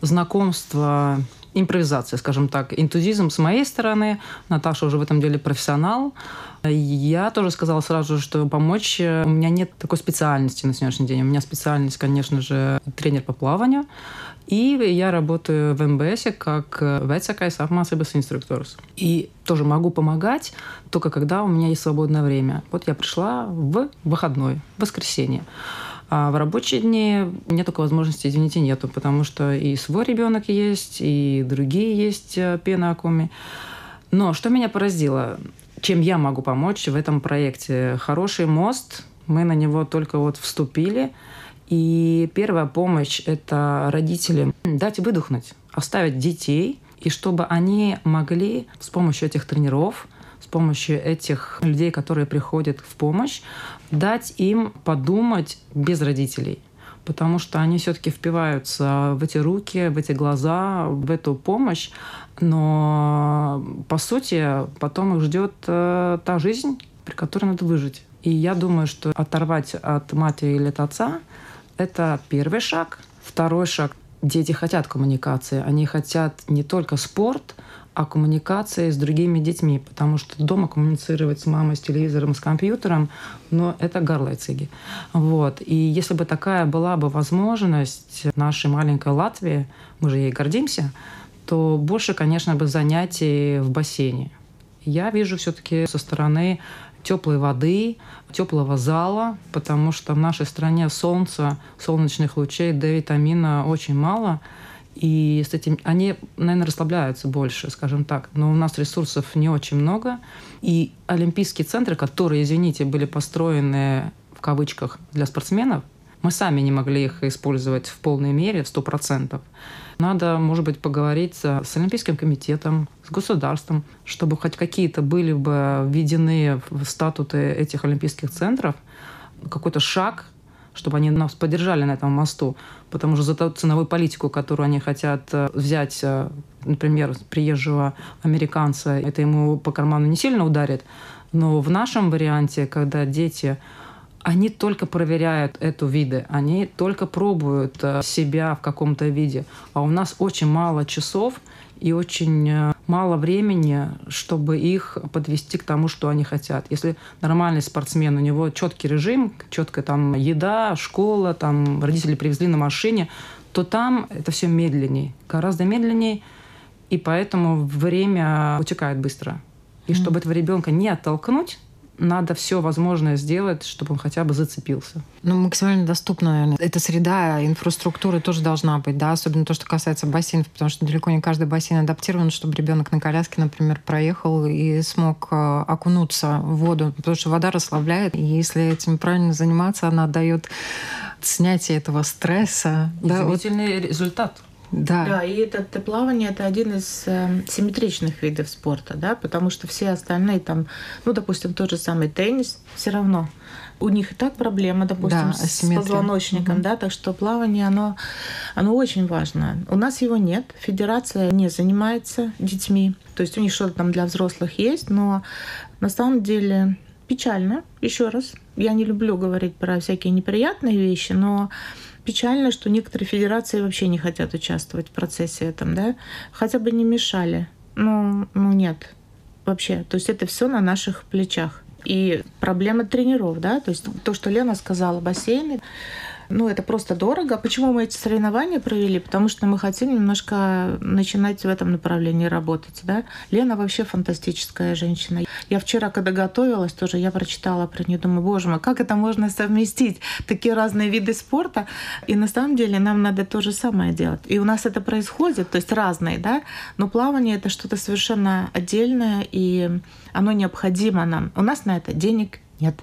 знакомство 0.00 1.20
импровизация, 1.60 2.16
скажем 2.16 2.48
так, 2.48 2.78
энтузизм 2.78 3.30
с 3.30 3.38
моей 3.38 3.64
стороны. 3.64 4.20
Наташа 4.48 4.86
уже 4.86 4.98
в 4.98 5.02
этом 5.02 5.20
деле 5.20 5.38
профессионал. 5.38 6.14
Я 6.64 7.30
тоже 7.30 7.50
сказала 7.50 7.80
сразу 7.80 8.16
же, 8.16 8.22
что 8.22 8.46
помочь... 8.46 9.00
У 9.00 9.28
меня 9.28 9.50
нет 9.50 9.70
такой 9.78 9.98
специальности 9.98 10.66
на 10.66 10.74
сегодняшний 10.74 11.06
день. 11.06 11.22
У 11.22 11.24
меня 11.24 11.40
специальность, 11.40 11.98
конечно 11.98 12.40
же, 12.40 12.80
тренер 12.96 13.22
по 13.22 13.32
плаванию. 13.32 13.84
И 14.46 14.78
я 14.94 15.10
работаю 15.10 15.74
в 15.74 15.86
МБС 15.86 16.28
как 16.38 16.80
vecākais 16.80 17.58
apmācības 17.58 18.16
инструкторс. 18.16 18.78
И 18.96 19.28
тоже 19.44 19.64
могу 19.64 19.90
помогать, 19.90 20.54
только 20.90 21.10
когда 21.10 21.42
у 21.42 21.48
меня 21.48 21.68
есть 21.68 21.82
свободное 21.82 22.22
время. 22.22 22.62
Вот 22.70 22.88
я 22.88 22.94
пришла 22.94 23.44
в 23.46 23.88
выходной, 24.04 24.60
в 24.78 24.82
воскресенье. 24.82 25.44
А 26.10 26.30
в 26.30 26.36
рабочие 26.36 26.80
дни 26.80 27.24
нет 27.48 27.66
такой 27.66 27.84
возможности, 27.84 28.26
извините, 28.26 28.60
нету, 28.60 28.88
потому 28.88 29.24
что 29.24 29.52
и 29.52 29.76
свой 29.76 30.04
ребенок 30.04 30.48
есть, 30.48 30.98
и 31.00 31.44
другие 31.46 31.96
есть 31.96 32.38
э, 32.38 32.58
пенакуми. 32.62 33.30
Но 34.10 34.32
что 34.32 34.48
меня 34.48 34.68
поразило, 34.68 35.38
чем 35.80 36.00
я 36.00 36.16
могу 36.16 36.40
помочь 36.40 36.86
в 36.86 36.96
этом 36.96 37.20
проекте? 37.20 37.98
Хороший 38.00 38.46
мост, 38.46 39.04
мы 39.26 39.44
на 39.44 39.52
него 39.52 39.84
только 39.84 40.18
вот 40.18 40.36
вступили– 40.36 41.12
и 41.68 42.30
первая 42.34 42.64
помощь– 42.66 43.20
это 43.26 43.90
родителям 43.92 44.54
дать 44.64 44.98
выдохнуть, 44.98 45.52
оставить 45.72 46.18
детей, 46.18 46.80
и 46.98 47.10
чтобы 47.10 47.44
они 47.44 47.98
могли 48.04 48.66
с 48.80 48.88
помощью 48.88 49.28
этих 49.28 49.44
тренеров, 49.44 50.08
с 50.40 50.46
помощью 50.46 51.02
этих 51.02 51.60
людей, 51.62 51.90
которые 51.90 52.26
приходят 52.26 52.80
в 52.80 52.96
помощь, 52.96 53.42
дать 53.90 54.34
им 54.38 54.72
подумать 54.84 55.58
без 55.74 56.00
родителей 56.02 56.60
потому 57.04 57.38
что 57.38 57.58
они 57.62 57.78
все-таки 57.78 58.10
впиваются 58.10 59.14
в 59.14 59.22
эти 59.22 59.38
руки, 59.38 59.88
в 59.88 59.96
эти 59.96 60.12
глаза, 60.12 60.88
в 60.88 61.10
эту 61.10 61.34
помощь, 61.34 61.88
но 62.38 63.64
по 63.88 63.96
сути 63.96 64.46
потом 64.78 65.16
их 65.16 65.22
ждет 65.22 65.54
э, 65.66 66.18
та 66.22 66.38
жизнь, 66.38 66.78
при 67.06 67.14
которой 67.14 67.46
надо 67.46 67.64
выжить. 67.64 68.02
И 68.22 68.30
я 68.30 68.54
думаю, 68.54 68.86
что 68.86 69.12
оторвать 69.14 69.74
от 69.74 70.12
матери 70.12 70.56
или 70.56 70.68
от 70.68 70.80
отца 70.80 71.20
это 71.78 72.20
первый 72.28 72.60
шаг. 72.60 72.98
Второй 73.22 73.66
шаг. 73.66 73.96
Дети 74.20 74.52
хотят 74.52 74.86
коммуникации. 74.86 75.62
Они 75.64 75.86
хотят 75.86 76.42
не 76.48 76.62
только 76.62 76.96
спорт, 76.96 77.54
а 77.98 78.04
коммуникации 78.04 78.90
с 78.90 78.96
другими 78.96 79.40
детьми, 79.40 79.80
потому 79.80 80.18
что 80.18 80.40
дома 80.40 80.68
коммуницировать 80.68 81.40
с 81.40 81.46
мамой, 81.46 81.74
с 81.74 81.80
телевизором, 81.80 82.32
с 82.32 82.38
компьютером, 82.38 83.08
но 83.50 83.74
это 83.80 83.98
гарлайциги. 83.98 84.68
Вот. 85.12 85.60
И 85.66 85.74
если 85.74 86.14
бы 86.14 86.24
такая 86.24 86.64
была 86.64 86.96
бы 86.96 87.08
возможность 87.08 88.24
нашей 88.36 88.70
маленькой 88.70 89.14
Латвии, 89.14 89.66
мы 89.98 90.10
же 90.10 90.18
ей 90.18 90.30
гордимся, 90.30 90.92
то 91.44 91.76
больше, 91.76 92.14
конечно, 92.14 92.54
бы 92.54 92.68
занятий 92.68 93.58
в 93.58 93.70
бассейне. 93.70 94.30
Я 94.84 95.10
вижу 95.10 95.36
все-таки 95.36 95.88
со 95.88 95.98
стороны 95.98 96.60
теплой 97.02 97.38
воды, 97.38 97.96
теплого 98.30 98.76
зала, 98.76 99.36
потому 99.50 99.90
что 99.90 100.14
в 100.14 100.18
нашей 100.18 100.46
стране 100.46 100.88
солнца, 100.88 101.58
солнечных 101.80 102.36
лучей, 102.36 102.72
D-витамина 102.72 103.66
очень 103.66 103.96
мало. 103.96 104.40
И 104.94 105.44
с 105.48 105.54
этим 105.54 105.78
они, 105.84 106.16
наверное, 106.36 106.66
расслабляются 106.66 107.28
больше, 107.28 107.70
скажем 107.70 108.04
так. 108.04 108.30
Но 108.34 108.50
у 108.50 108.54
нас 108.54 108.78
ресурсов 108.78 109.36
не 109.36 109.48
очень 109.48 109.76
много. 109.76 110.18
И 110.60 110.92
олимпийские 111.06 111.64
центры, 111.64 111.94
которые, 111.94 112.42
извините, 112.42 112.84
были 112.84 113.04
построены 113.04 114.12
в 114.32 114.40
кавычках 114.40 114.98
для 115.12 115.26
спортсменов, 115.26 115.84
мы 116.22 116.32
сами 116.32 116.60
не 116.60 116.72
могли 116.72 117.04
их 117.04 117.22
использовать 117.22 117.86
в 117.86 117.98
полной 117.98 118.32
мере, 118.32 118.64
в 118.64 118.68
сто 118.68 118.82
процентов. 118.82 119.40
Надо, 120.00 120.38
может 120.38 120.64
быть, 120.64 120.78
поговорить 120.78 121.36
с 121.36 121.76
Олимпийским 121.76 122.16
комитетом, 122.16 122.88
с 123.04 123.10
государством, 123.10 123.84
чтобы 124.04 124.36
хоть 124.36 124.56
какие-то 124.56 125.02
были 125.02 125.32
бы 125.32 125.86
введены 125.88 126.60
в 126.70 126.84
статуты 126.84 127.38
этих 127.52 127.84
олимпийских 127.84 128.30
центров, 128.30 128.74
какой-то 129.48 129.78
шаг, 129.78 130.24
чтобы 130.78 130.96
они 130.96 131.10
нас 131.10 131.34
поддержали 131.34 131.84
на 131.84 131.92
этом 131.92 132.12
мосту. 132.12 132.56
Потому 132.90 133.16
что 133.16 133.24
за 133.24 133.34
ту 133.34 133.50
ценовую 133.50 133.86
политику, 133.86 134.30
которую 134.30 134.66
они 134.66 134.78
хотят 134.78 135.28
э, 135.32 135.48
взять, 135.52 135.98
э, 136.02 136.28
например, 136.64 137.16
приезжего 137.28 137.94
американца, 138.22 138.92
это 138.92 139.20
ему 139.20 139.58
по 139.58 139.72
карману 139.72 140.06
не 140.06 140.16
сильно 140.16 140.44
ударит. 140.44 140.84
Но 141.32 141.60
в 141.60 141.68
нашем 141.68 142.10
варианте, 142.10 142.66
когда 142.66 143.04
дети 143.04 143.58
они 144.22 144.48
только 144.48 144.86
проверяют 144.86 145.56
эту 145.60 145.86
виды, 145.86 146.26
они 146.28 146.66
только 146.66 147.06
пробуют 147.06 147.78
э, 147.82 148.00
себя 148.04 148.54
в 148.54 148.60
каком-то 148.60 149.08
виде. 149.08 149.44
А 149.74 149.82
у 149.82 149.88
нас 149.88 150.14
очень 150.18 150.46
мало 150.46 150.84
часов 150.84 151.34
и 151.80 151.92
очень 151.92 152.72
мало 152.88 153.16
времени, 153.16 153.88
чтобы 154.08 154.58
их 154.58 154.98
подвести 155.12 155.58
к 155.58 155.62
тому, 155.62 155.86
что 155.86 156.08
они 156.08 156.24
хотят. 156.24 156.66
Если 156.70 156.96
нормальный 157.20 157.62
спортсмен, 157.62 158.16
у 158.16 158.20
него 158.20 158.50
четкий 158.50 158.88
режим, 158.88 159.32
четкая 159.50 159.84
там 159.84 160.14
еда, 160.14 160.74
школа, 160.74 161.34
там 161.34 161.84
родители 161.84 162.16
привезли 162.16 162.48
на 162.48 162.56
машине, 162.56 163.08
то 163.52 163.62
там 163.62 164.06
это 164.10 164.32
все 164.32 164.48
медленнее, 164.48 165.14
гораздо 165.28 165.64
медленнее, 165.64 166.22
и 166.90 166.98
поэтому 166.98 167.64
время 167.64 168.58
утекает 168.60 168.98
быстро. 168.98 169.40
И 169.86 169.92
mm-hmm. 169.92 169.94
чтобы 169.94 170.18
этого 170.18 170.32
ребенка 170.32 170.70
не 170.70 170.88
оттолкнуть, 170.88 171.58
надо 171.98 172.34
все 172.34 172.60
возможное 172.60 173.16
сделать, 173.16 173.64
чтобы 173.64 173.92
он 173.92 173.98
хотя 173.98 174.24
бы 174.24 174.34
зацепился. 174.34 175.02
Ну, 175.22 175.36
максимально 175.36 175.84
доступно, 175.84 176.32
наверное. 176.32 176.56
Эта 176.58 176.80
среда 176.80 177.44
инфраструктуры 177.44 178.20
тоже 178.20 178.42
должна 178.42 178.78
быть, 178.78 178.96
да, 178.96 179.12
особенно 179.12 179.44
то, 179.44 179.54
что 179.54 179.66
касается 179.66 180.06
бассейнов, 180.06 180.48
потому 180.48 180.68
что 180.68 180.86
далеко 180.86 181.10
не 181.10 181.20
каждый 181.20 181.46
бассейн 181.46 181.80
адаптирован, 181.80 182.30
чтобы 182.30 182.54
ребенок 182.54 182.92
на 182.92 183.00
коляске, 183.00 183.40
например, 183.40 183.80
проехал 183.84 184.46
и 184.46 184.80
смог 184.82 185.28
э, 185.30 185.64
окунуться 185.66 186.40
в 186.42 186.56
воду, 186.56 186.92
потому 186.96 187.16
что 187.16 187.30
вода 187.30 187.50
расслабляет, 187.50 188.14
и 188.14 188.22
если 188.22 188.62
этим 188.72 188.98
правильно 188.98 189.32
заниматься, 189.32 189.88
она 189.88 190.06
дает 190.06 190.48
снятие 191.20 191.78
этого 191.78 192.02
стресса. 192.02 192.90
Да, 193.02 193.24
вот. 193.24 193.44
результат. 193.44 194.38
Да. 194.70 195.06
да, 195.06 195.24
и 195.24 195.36
это, 195.36 195.58
это 195.58 195.80
плавание 195.80 196.30
это 196.30 196.44
один 196.44 196.76
из 196.76 197.04
э, 197.06 197.42
симметричных 197.48 198.22
видов 198.22 198.48
спорта, 198.48 198.96
да, 198.96 199.14
потому 199.14 199.48
что 199.48 199.66
все 199.66 199.90
остальные 199.90 200.40
там, 200.40 200.66
ну, 201.04 201.12
допустим, 201.12 201.54
тот 201.54 201.70
же 201.70 201.78
самый 201.78 202.08
теннис, 202.08 202.60
все 202.74 202.90
равно 202.90 203.28
у 203.80 203.88
них 203.88 204.12
и 204.12 204.14
так 204.14 204.34
проблема, 204.34 204.86
допустим, 204.86 205.28
да, 205.28 205.32
с 205.32 205.60
позвоночником, 205.60 206.56
угу. 206.56 206.62
да, 206.62 206.76
так 206.76 206.90
что 206.90 207.12
плавание, 207.12 207.66
оно, 207.66 207.96
оно 208.54 208.74
очень 208.74 209.06
важно. 209.06 209.58
У 209.68 209.76
нас 209.76 210.02
его 210.02 210.16
нет, 210.16 210.44
федерация 210.58 211.30
не 211.30 211.48
занимается 211.48 212.32
детьми, 212.38 212.94
то 213.14 213.22
есть 213.22 213.38
у 213.38 213.40
них 213.40 213.52
что-то 213.52 213.74
там 213.74 213.92
для 213.92 214.04
взрослых 214.04 214.58
есть, 214.58 214.90
но 214.90 215.22
на 215.80 215.88
самом 215.88 216.22
деле 216.22 216.76
печально, 217.06 217.62
еще 217.80 218.08
раз, 218.10 218.32
я 218.56 218.72
не 218.72 218.84
люблю 218.84 219.16
говорить 219.16 219.54
про 219.54 219.80
всякие 219.80 220.12
неприятные 220.12 220.76
вещи, 220.76 221.12
но 221.12 221.48
печально, 222.08 222.52
что 222.52 222.70
некоторые 222.70 223.06
федерации 223.06 223.60
вообще 223.60 223.86
не 223.86 223.98
хотят 223.98 224.32
участвовать 224.32 224.88
в 224.88 224.92
процессе 224.92 225.44
этом, 225.44 225.74
да, 225.74 225.94
хотя 226.32 226.58
бы 226.58 226.70
не 226.70 226.82
мешали. 226.82 227.46
Ну, 227.76 228.26
ну 228.32 228.52
нет, 228.54 228.94
вообще. 229.44 229.84
То 229.90 229.96
есть 229.96 230.08
это 230.08 230.24
все 230.24 230.48
на 230.48 230.62
наших 230.62 231.04
плечах. 231.04 231.62
И 231.84 232.22
проблема 232.40 232.86
тренеров, 232.86 233.40
да, 233.40 233.60
то 233.60 233.72
есть 233.72 233.84
то, 234.04 234.14
что 234.14 234.30
Лена 234.30 234.54
сказала, 234.54 235.00
бассейны, 235.00 235.60
ну, 236.28 236.48
это 236.48 236.62
просто 236.62 236.94
дорого. 236.94 237.38
Почему 237.38 237.72
мы 237.72 237.84
эти 237.84 237.96
соревнования 237.96 238.60
провели? 238.60 238.98
Потому 238.98 239.28
что 239.28 239.46
мы 239.46 239.58
хотим 239.58 239.94
немножко 239.94 240.78
начинать 240.80 241.42
в 241.42 241.48
этом 241.48 241.72
направлении 241.72 242.26
работать. 242.26 242.80
Да? 242.82 243.04
Лена 243.30 243.56
вообще 243.56 243.84
фантастическая 243.84 244.74
женщина. 244.74 245.22
Я 245.48 245.58
вчера, 245.58 245.90
когда 245.90 246.12
готовилась, 246.12 246.72
тоже 246.72 246.98
я 246.98 247.10
прочитала 247.10 247.66
про 247.66 247.84
нее, 247.86 247.98
думаю, 247.98 248.22
боже 248.22 248.48
мой, 248.48 248.60
как 248.60 248.80
это 248.80 248.94
можно 248.94 249.30
совместить? 249.30 250.00
Такие 250.26 250.54
разные 250.54 250.90
виды 250.90 251.14
спорта. 251.14 251.66
И 252.06 252.14
на 252.14 252.28
самом 252.28 252.56
деле 252.56 252.78
нам 252.78 253.02
надо 253.02 253.24
то 253.24 253.40
же 253.40 253.52
самое 253.52 253.92
делать. 253.92 254.20
И 254.26 254.38
у 254.38 254.44
нас 254.44 254.66
это 254.66 254.80
происходит, 254.80 255.50
то 255.50 255.56
есть 255.56 255.72
разные, 255.72 256.18
да, 256.18 256.42
но 256.76 256.88
плавание 256.88 257.36
это 257.36 257.48
что-то 257.48 257.76
совершенно 257.76 258.50
отдельное, 258.52 259.26
и 259.30 259.70
оно 260.12 260.32
необходимо 260.32 261.04
нам. 261.04 261.32
У 261.36 261.42
нас 261.42 261.64
на 261.64 261.76
это 261.76 261.92
денег 261.92 262.38
нет. 262.60 262.80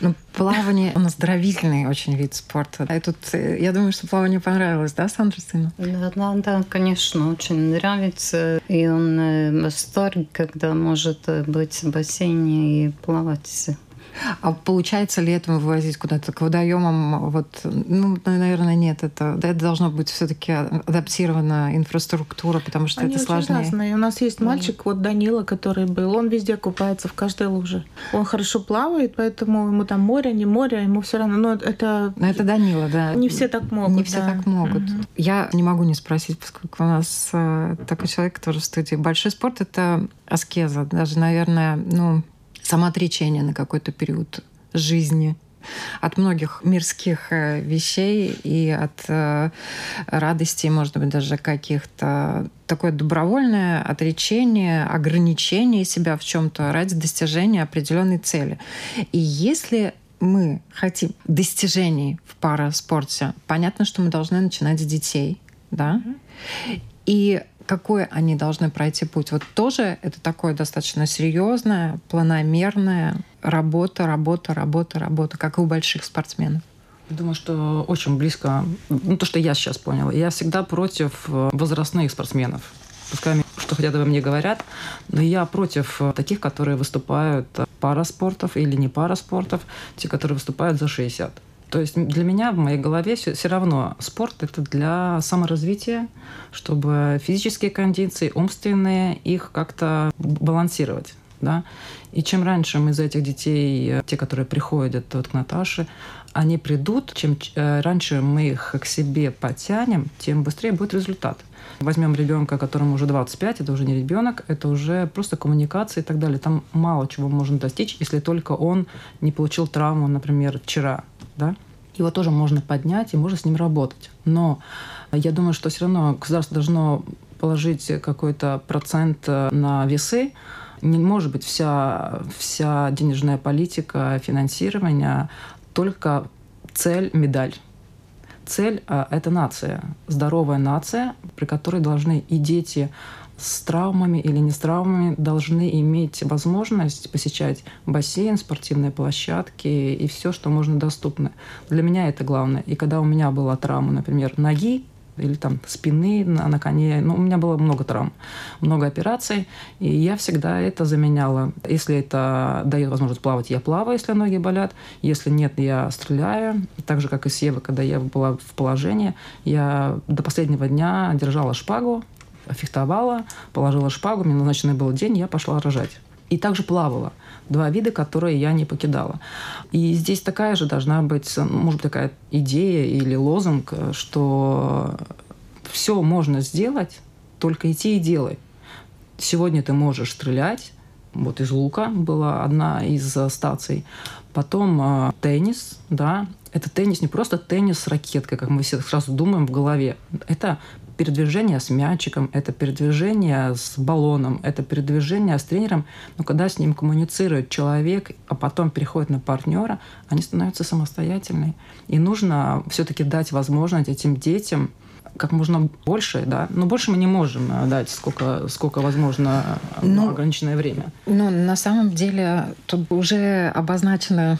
Ну, 0.00 0.14
плавание, 0.32 0.92
он 0.94 1.06
оздоровительный 1.06 1.86
очень 1.86 2.14
вид 2.16 2.34
спорта. 2.34 2.84
И 2.84 3.00
тут, 3.00 3.16
э, 3.32 3.58
я 3.60 3.72
думаю, 3.72 3.92
что 3.92 4.06
плавание 4.06 4.40
понравилось, 4.40 4.92
да, 4.92 5.08
Сандра 5.08 5.40
сыну? 5.40 5.72
Да, 5.78 6.10
да, 6.14 6.34
да, 6.34 6.62
конечно, 6.68 7.30
очень 7.30 7.74
нравится. 7.74 8.60
И 8.68 8.86
он 8.86 9.18
э, 9.18 9.50
в 9.50 9.62
восторге, 9.62 10.26
когда 10.32 10.74
может 10.74 11.28
э, 11.28 11.44
быть 11.44 11.82
в 11.82 11.90
бассейне 11.90 12.86
и 12.86 12.88
плавать 12.90 13.70
а 14.40 14.52
получается 14.52 15.20
ли 15.20 15.32
это 15.32 15.52
вывозить 15.52 15.96
куда-то 15.96 16.32
к 16.32 16.40
водоемам? 16.40 17.30
Вот, 17.30 17.60
ну, 17.64 18.16
наверное, 18.24 18.74
нет. 18.74 19.02
Это, 19.02 19.38
это 19.38 19.54
должно 19.54 19.90
быть 19.90 20.08
все-таки 20.08 20.52
адаптирована 20.52 21.76
инфраструктура, 21.76 22.60
потому 22.60 22.88
что 22.88 23.02
Они 23.02 23.14
это 23.14 23.24
сложнее. 23.24 23.58
Разные. 23.58 23.94
У 23.94 23.98
нас 23.98 24.20
есть 24.20 24.40
мальчик, 24.40 24.84
вот 24.84 25.02
Данила, 25.02 25.42
который 25.42 25.86
был, 25.86 26.14
он 26.16 26.28
везде 26.28 26.56
купается 26.56 27.08
в 27.08 27.12
каждой 27.12 27.46
луже. 27.48 27.84
Он 28.12 28.24
хорошо 28.24 28.60
плавает, 28.60 29.14
поэтому 29.16 29.68
ему 29.68 29.84
там 29.84 30.00
море, 30.00 30.32
не 30.32 30.46
море, 30.46 30.82
ему 30.82 31.00
все 31.00 31.18
равно. 31.18 31.36
Но 31.36 31.52
это. 31.54 32.12
Но 32.16 32.28
это 32.28 32.44
Данила, 32.44 32.88
да. 32.88 33.14
Не 33.14 33.28
все 33.28 33.48
так 33.48 33.70
могут. 33.70 33.96
Не 33.96 34.04
все 34.04 34.18
да. 34.18 34.32
так 34.32 34.46
могут. 34.46 34.82
Угу. 34.82 35.02
Я 35.16 35.48
не 35.52 35.62
могу 35.62 35.84
не 35.84 35.94
спросить, 35.94 36.38
поскольку 36.38 36.82
у 36.82 36.86
нас 36.86 37.30
э, 37.32 37.76
такой 37.86 38.08
человек 38.08 38.38
тоже 38.38 38.60
в 38.60 38.64
студии. 38.64 38.96
Большой 38.96 39.30
спорт 39.30 39.60
это 39.60 40.06
аскеза, 40.26 40.84
даже, 40.84 41.18
наверное, 41.18 41.76
ну 41.76 42.22
самоотречение 42.68 43.42
на 43.42 43.54
какой-то 43.54 43.92
период 43.92 44.44
жизни 44.74 45.36
от 46.00 46.16
многих 46.16 46.60
мирских 46.64 47.32
э, 47.32 47.60
вещей 47.60 48.38
и 48.42 48.70
от 48.70 49.04
э, 49.08 49.50
радостей, 50.06 50.70
может 50.70 50.96
быть, 50.96 51.08
даже 51.08 51.36
каких-то 51.36 52.48
такое 52.66 52.92
добровольное 52.92 53.82
отречение, 53.82 54.84
ограничение 54.84 55.84
себя 55.84 56.16
в 56.16 56.24
чем-то 56.24 56.72
ради 56.72 56.94
достижения 56.94 57.62
определенной 57.62 58.18
цели. 58.18 58.58
И 59.12 59.18
если 59.18 59.94
мы 60.20 60.62
хотим 60.72 61.10
достижений 61.26 62.18
в 62.24 62.36
параспорте, 62.36 63.34
понятно, 63.46 63.84
что 63.84 64.02
мы 64.02 64.10
должны 64.10 64.40
начинать 64.40 64.80
с 64.80 64.84
детей, 64.84 65.40
да, 65.70 66.02
mm-hmm. 66.04 66.80
и 67.06 67.42
какой 67.68 68.04
они 68.06 68.34
должны 68.34 68.70
пройти 68.70 69.04
путь. 69.04 69.30
Вот 69.30 69.42
тоже 69.54 69.98
это 70.02 70.20
такое 70.20 70.54
достаточно 70.54 71.06
серьезная, 71.06 72.00
планомерная 72.08 73.16
работа, 73.42 74.06
работа, 74.06 74.54
работа, 74.54 74.98
работа, 74.98 75.36
как 75.36 75.58
и 75.58 75.60
у 75.60 75.66
больших 75.66 76.04
спортсменов. 76.04 76.62
Думаю, 77.10 77.34
что 77.34 77.84
очень 77.86 78.16
близко, 78.16 78.64
ну, 78.88 79.16
то, 79.16 79.26
что 79.26 79.38
я 79.38 79.54
сейчас 79.54 79.78
поняла. 79.78 80.12
Я 80.12 80.30
всегда 80.30 80.62
против 80.62 81.24
э, 81.28 81.50
возрастных 81.52 82.10
спортсменов. 82.10 82.72
Пускай 83.10 83.42
что 83.58 83.74
хотят 83.74 83.94
обо 83.94 84.04
мне 84.04 84.20
говорят, 84.20 84.64
но 85.08 85.20
я 85.20 85.44
против 85.44 86.00
э, 86.00 86.12
таких, 86.14 86.40
которые 86.40 86.76
выступают 86.76 87.46
пара 87.80 88.04
спортов 88.04 88.56
или 88.56 88.76
не 88.76 88.88
пара 88.88 89.14
спортов, 89.14 89.60
те, 89.96 90.08
которые 90.08 90.36
выступают 90.36 90.78
за 90.78 90.88
60. 90.88 91.32
То 91.70 91.80
есть 91.80 91.94
для 91.96 92.24
меня 92.24 92.52
в 92.52 92.56
моей 92.56 92.78
голове 92.78 93.14
все, 93.14 93.34
все 93.34 93.48
равно 93.48 93.96
спорт 93.98 94.42
это 94.42 94.62
для 94.62 95.20
саморазвития, 95.20 96.08
чтобы 96.50 97.20
физические 97.22 97.70
кондиции, 97.70 98.32
умственные, 98.34 99.16
их 99.16 99.50
как-то 99.52 100.10
балансировать. 100.18 101.14
Да? 101.40 101.64
И 102.12 102.22
чем 102.22 102.42
раньше 102.42 102.78
мы 102.78 102.90
из 102.90 103.00
этих 103.00 103.22
детей, 103.22 104.02
те, 104.06 104.16
которые 104.16 104.46
приходят 104.46 105.04
вот 105.12 105.28
к 105.28 105.34
Наташе, 105.34 105.86
они 106.32 106.58
придут, 106.58 107.12
чем 107.14 107.36
э, 107.54 107.80
раньше 107.80 108.20
мы 108.20 108.48
их 108.48 108.74
к 108.80 108.84
себе 108.84 109.30
потянем, 109.30 110.06
тем 110.18 110.42
быстрее 110.42 110.72
будет 110.72 110.94
результат. 110.94 111.38
Возьмем 111.80 112.14
ребенка, 112.14 112.58
которому 112.58 112.94
уже 112.94 113.06
25, 113.06 113.60
это 113.60 113.72
уже 113.72 113.84
не 113.84 113.94
ребенок, 113.94 114.44
это 114.48 114.68
уже 114.68 115.06
просто 115.06 115.36
коммуникация 115.36 116.02
и 116.02 116.04
так 116.04 116.18
далее. 116.18 116.38
Там 116.38 116.64
мало 116.72 117.06
чего 117.06 117.28
можно 117.28 117.58
достичь, 117.58 117.96
если 118.00 118.20
только 118.20 118.52
он 118.52 118.86
не 119.20 119.32
получил 119.32 119.66
травму, 119.66 120.08
например, 120.08 120.60
вчера 120.62 121.04
да, 121.38 121.54
его 121.96 122.10
тоже 122.10 122.30
можно 122.30 122.60
поднять 122.60 123.14
и 123.14 123.16
можно 123.16 123.38
с 123.38 123.44
ним 123.44 123.56
работать. 123.56 124.10
Но 124.24 124.58
я 125.12 125.32
думаю, 125.32 125.52
что 125.52 125.68
все 125.68 125.82
равно 125.82 126.16
государство 126.20 126.54
должно 126.54 127.02
положить 127.40 127.86
какой-то 128.02 128.60
процент 128.66 129.24
э, 129.26 129.48
на 129.52 129.86
весы. 129.86 130.32
Не 130.82 130.98
может 130.98 131.32
быть 131.32 131.44
вся, 131.44 132.20
вся 132.36 132.90
денежная 132.90 133.38
политика, 133.38 134.20
финансирование 134.22 135.28
только 135.72 136.28
цель, 136.74 137.10
медаль. 137.12 137.54
Цель 138.46 138.82
э,– 138.86 139.04
это 139.10 139.30
нация, 139.30 139.82
здоровая 140.06 140.58
нация, 140.58 141.14
при 141.36 141.46
которой 141.46 141.80
должны 141.80 142.24
и 142.28 142.38
дети 142.38 142.90
с 143.38 143.60
травмами 143.60 144.18
или 144.18 144.38
не 144.38 144.50
с 144.50 144.58
травмами 144.58 145.14
должны 145.16 145.70
иметь 145.80 146.22
возможность 146.24 147.10
посещать 147.10 147.62
бассейн, 147.86 148.36
спортивные 148.36 148.90
площадки 148.90 149.68
и 149.68 150.06
все, 150.08 150.32
что 150.32 150.50
можно 150.50 150.78
доступно. 150.78 151.32
Для 151.70 151.82
меня 151.82 152.08
это 152.08 152.24
главное. 152.24 152.62
И 152.66 152.74
когда 152.74 153.00
у 153.00 153.04
меня 153.04 153.30
была 153.30 153.56
травма, 153.56 153.92
например, 153.92 154.34
ноги, 154.36 154.84
или 155.18 155.34
там 155.34 155.58
спины 155.66 156.24
на, 156.24 156.46
на 156.48 156.58
коне. 156.58 157.00
Ну, 157.00 157.14
у 157.14 157.18
меня 157.18 157.38
было 157.38 157.56
много 157.56 157.84
травм, 157.84 158.12
много 158.60 158.86
операций, 158.86 159.48
и 159.80 159.88
я 159.88 160.16
всегда 160.16 160.60
это 160.60 160.84
заменяла. 160.84 161.52
Если 161.68 161.96
это 161.96 162.62
дает 162.64 162.90
возможность 162.90 163.20
плавать, 163.20 163.50
я 163.50 163.60
плаваю, 163.60 163.98
если 163.98 164.12
ноги 164.12 164.38
болят. 164.38 164.74
Если 165.02 165.30
нет, 165.30 165.54
я 165.56 165.90
стреляю. 165.90 166.66
Так 166.86 167.00
же, 167.00 167.08
как 167.08 167.26
и 167.26 167.30
Сева, 167.30 167.60
когда 167.60 167.82
я 167.82 168.00
была 168.00 168.34
в 168.34 168.54
положении, 168.54 169.14
я 169.44 169.98
до 170.06 170.22
последнего 170.22 170.68
дня 170.68 171.12
держала 171.14 171.54
шпагу, 171.54 172.04
фехтовала, 172.52 173.24
положила 173.52 173.90
шпагу, 173.90 174.24
мне 174.24 174.34
назначенный 174.34 174.74
был 174.74 174.92
день, 174.92 175.18
я 175.18 175.26
пошла 175.26 175.60
рожать. 175.60 175.90
И 176.30 176.36
также 176.36 176.62
плавала. 176.62 177.12
Два 177.48 177.70
вида, 177.70 177.90
которые 177.90 178.38
я 178.38 178.52
не 178.52 178.66
покидала. 178.66 179.18
И 179.72 179.94
здесь 179.94 180.20
такая 180.20 180.56
же 180.56 180.66
должна 180.66 181.00
быть, 181.02 181.36
может 181.38 181.80
быть, 181.80 181.82
такая 181.82 182.12
идея 182.30 182.84
или 182.84 183.14
лозунг, 183.14 183.72
что 183.92 184.96
все 185.70 186.02
можно 186.02 186.40
сделать, 186.40 187.00
только 187.38 187.72
идти 187.72 187.96
и 187.96 188.00
делай. 188.00 188.38
Сегодня 189.16 189.62
ты 189.62 189.72
можешь 189.72 190.12
стрелять, 190.12 190.72
вот 191.14 191.40
из 191.40 191.50
лука 191.50 191.88
была 191.88 192.44
одна 192.44 192.84
из 192.84 193.16
стаций. 193.30 193.84
Потом 194.34 194.80
э, 194.80 195.12
теннис, 195.20 195.78
да, 195.88 196.26
это 196.52 196.70
теннис 196.70 197.00
не 197.00 197.08
просто 197.08 197.38
теннис 197.38 197.80
с 197.80 197.88
ракеткой, 197.88 198.38
как 198.38 198.50
мы 198.50 198.62
все 198.62 198.80
сразу 198.80 199.12
думаем 199.12 199.46
в 199.46 199.50
голове. 199.50 199.96
Это 200.28 200.58
передвижение 200.98 201.60
с 201.60 201.70
мячиком, 201.70 202.28
это 202.32 202.52
передвижение 202.52 203.54
с 203.54 203.78
баллоном, 203.78 204.40
это 204.42 204.64
передвижение 204.64 205.38
с 205.38 205.44
тренером. 205.44 205.86
Но 206.18 206.24
когда 206.24 206.48
с 206.48 206.58
ним 206.58 206.74
коммуницирует 206.74 207.48
человек, 207.48 208.10
а 208.26 208.34
потом 208.34 208.68
переходит 208.70 209.08
на 209.08 209.20
партнера, 209.20 209.78
они 210.08 210.20
становятся 210.22 210.64
самостоятельными. 210.64 211.54
И 211.86 212.00
нужно 212.00 212.64
все-таки 212.68 213.04
дать 213.04 213.30
возможность 213.30 213.88
этим 213.88 214.16
детям 214.16 214.72
как 215.18 215.32
можно 215.32 215.68
больше, 215.84 216.22
да. 216.26 216.46
Но 216.50 216.66
больше 216.66 216.90
мы 216.90 216.96
не 216.96 217.06
можем 217.06 217.50
э, 217.52 217.66
дать, 217.66 217.90
сколько, 217.90 218.48
сколько 218.48 218.80
возможно, 218.80 219.58
э, 219.82 219.86
ну, 219.86 220.10
ограниченное 220.10 220.56
время. 220.56 220.84
Ну, 221.06 221.30
на 221.30 221.56
самом 221.56 221.90
деле, 221.90 222.46
тут 222.66 222.90
уже 222.90 223.52
обозначены 223.54 224.38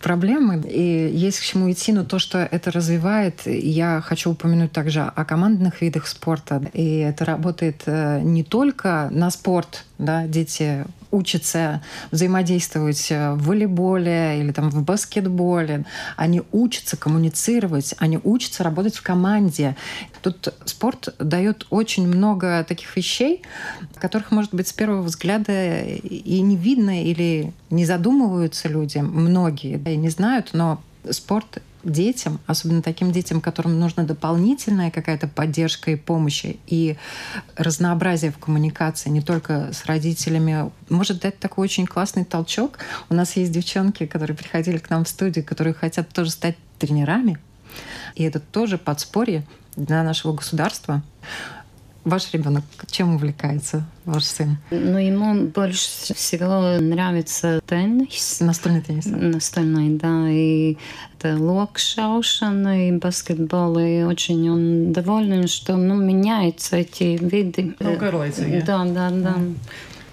проблемы, 0.00 0.62
и 0.68 1.10
есть 1.12 1.40
к 1.40 1.42
чему 1.42 1.70
идти, 1.72 1.92
но 1.92 2.04
то, 2.04 2.18
что 2.18 2.38
это 2.38 2.70
развивает, 2.70 3.40
я 3.46 4.00
хочу 4.00 4.30
упомянуть 4.30 4.72
также 4.72 5.00
о 5.02 5.24
командных 5.24 5.80
видах 5.82 6.06
спорта. 6.06 6.62
И 6.72 6.98
это 6.98 7.24
работает 7.24 7.82
э, 7.86 8.20
не 8.20 8.44
только 8.44 9.08
на 9.10 9.30
спорт, 9.30 9.84
да, 9.98 10.26
дети 10.26 10.84
учатся 11.10 11.82
взаимодействовать 12.10 13.10
в 13.10 13.36
волейболе 13.36 14.40
или 14.40 14.52
там 14.52 14.70
в 14.70 14.82
баскетболе. 14.82 15.84
Они 16.16 16.42
учатся 16.52 16.96
коммуницировать, 16.96 17.94
они 17.98 18.18
учатся 18.22 18.64
работать 18.64 18.96
в 18.96 19.02
команде. 19.02 19.76
Тут 20.22 20.54
спорт 20.64 21.14
дает 21.18 21.66
очень 21.70 22.06
много 22.06 22.64
таких 22.68 22.96
вещей, 22.96 23.42
которых, 23.96 24.30
может 24.30 24.54
быть, 24.54 24.68
с 24.68 24.72
первого 24.72 25.02
взгляда 25.02 25.80
и 25.82 26.40
не 26.40 26.56
видно 26.56 27.02
или 27.04 27.52
не 27.70 27.84
задумываются 27.84 28.68
люди, 28.68 28.98
многие, 28.98 29.76
да, 29.76 29.90
и 29.90 29.96
не 29.96 30.10
знают, 30.10 30.50
но 30.52 30.80
спорт 31.10 31.62
детям, 31.84 32.40
особенно 32.46 32.82
таким 32.82 33.12
детям, 33.12 33.40
которым 33.40 33.78
нужна 33.78 34.04
дополнительная 34.04 34.90
какая-то 34.90 35.28
поддержка 35.28 35.90
и 35.90 35.96
помощь, 35.96 36.44
и 36.44 36.96
разнообразие 37.56 38.30
в 38.30 38.38
коммуникации 38.38 39.10
не 39.10 39.20
только 39.20 39.72
с 39.72 39.86
родителями, 39.86 40.70
может 40.88 41.20
дать 41.20 41.38
такой 41.38 41.64
очень 41.64 41.86
классный 41.86 42.24
толчок. 42.24 42.78
У 43.08 43.14
нас 43.14 43.36
есть 43.36 43.52
девчонки, 43.52 44.06
которые 44.06 44.36
приходили 44.36 44.78
к 44.78 44.90
нам 44.90 45.04
в 45.04 45.08
студию, 45.08 45.44
которые 45.44 45.74
хотят 45.74 46.08
тоже 46.10 46.30
стать 46.30 46.56
тренерами, 46.78 47.38
и 48.14 48.24
это 48.24 48.40
тоже 48.40 48.78
подспорье 48.78 49.44
для 49.76 50.02
нашего 50.02 50.32
государства. 50.32 51.02
Ваш 52.04 52.32
ребенок 52.32 52.64
чем 52.90 53.14
увлекается, 53.14 53.84
ваш 54.06 54.24
сын? 54.24 54.56
Ну, 54.70 54.98
ему 54.98 55.48
больше 55.48 56.14
всего 56.14 56.78
нравится 56.80 57.60
теннис. 57.66 58.40
Настольный 58.40 58.80
теннис. 58.80 59.04
Настольный, 59.04 59.98
да. 59.98 60.30
И 60.30 60.78
это 61.18 61.36
локшаушен 61.36 62.66
и 62.68 62.92
баскетбол. 62.92 63.78
И 63.78 64.02
очень 64.02 64.48
он 64.48 64.92
доволен, 64.92 65.46
что 65.46 65.76
ну, 65.76 65.94
меняются 65.94 66.76
эти 66.76 67.18
виды. 67.22 67.76
Ну. 67.78 67.98
Да, 67.98 68.84
да, 68.86 69.10
да. 69.10 69.36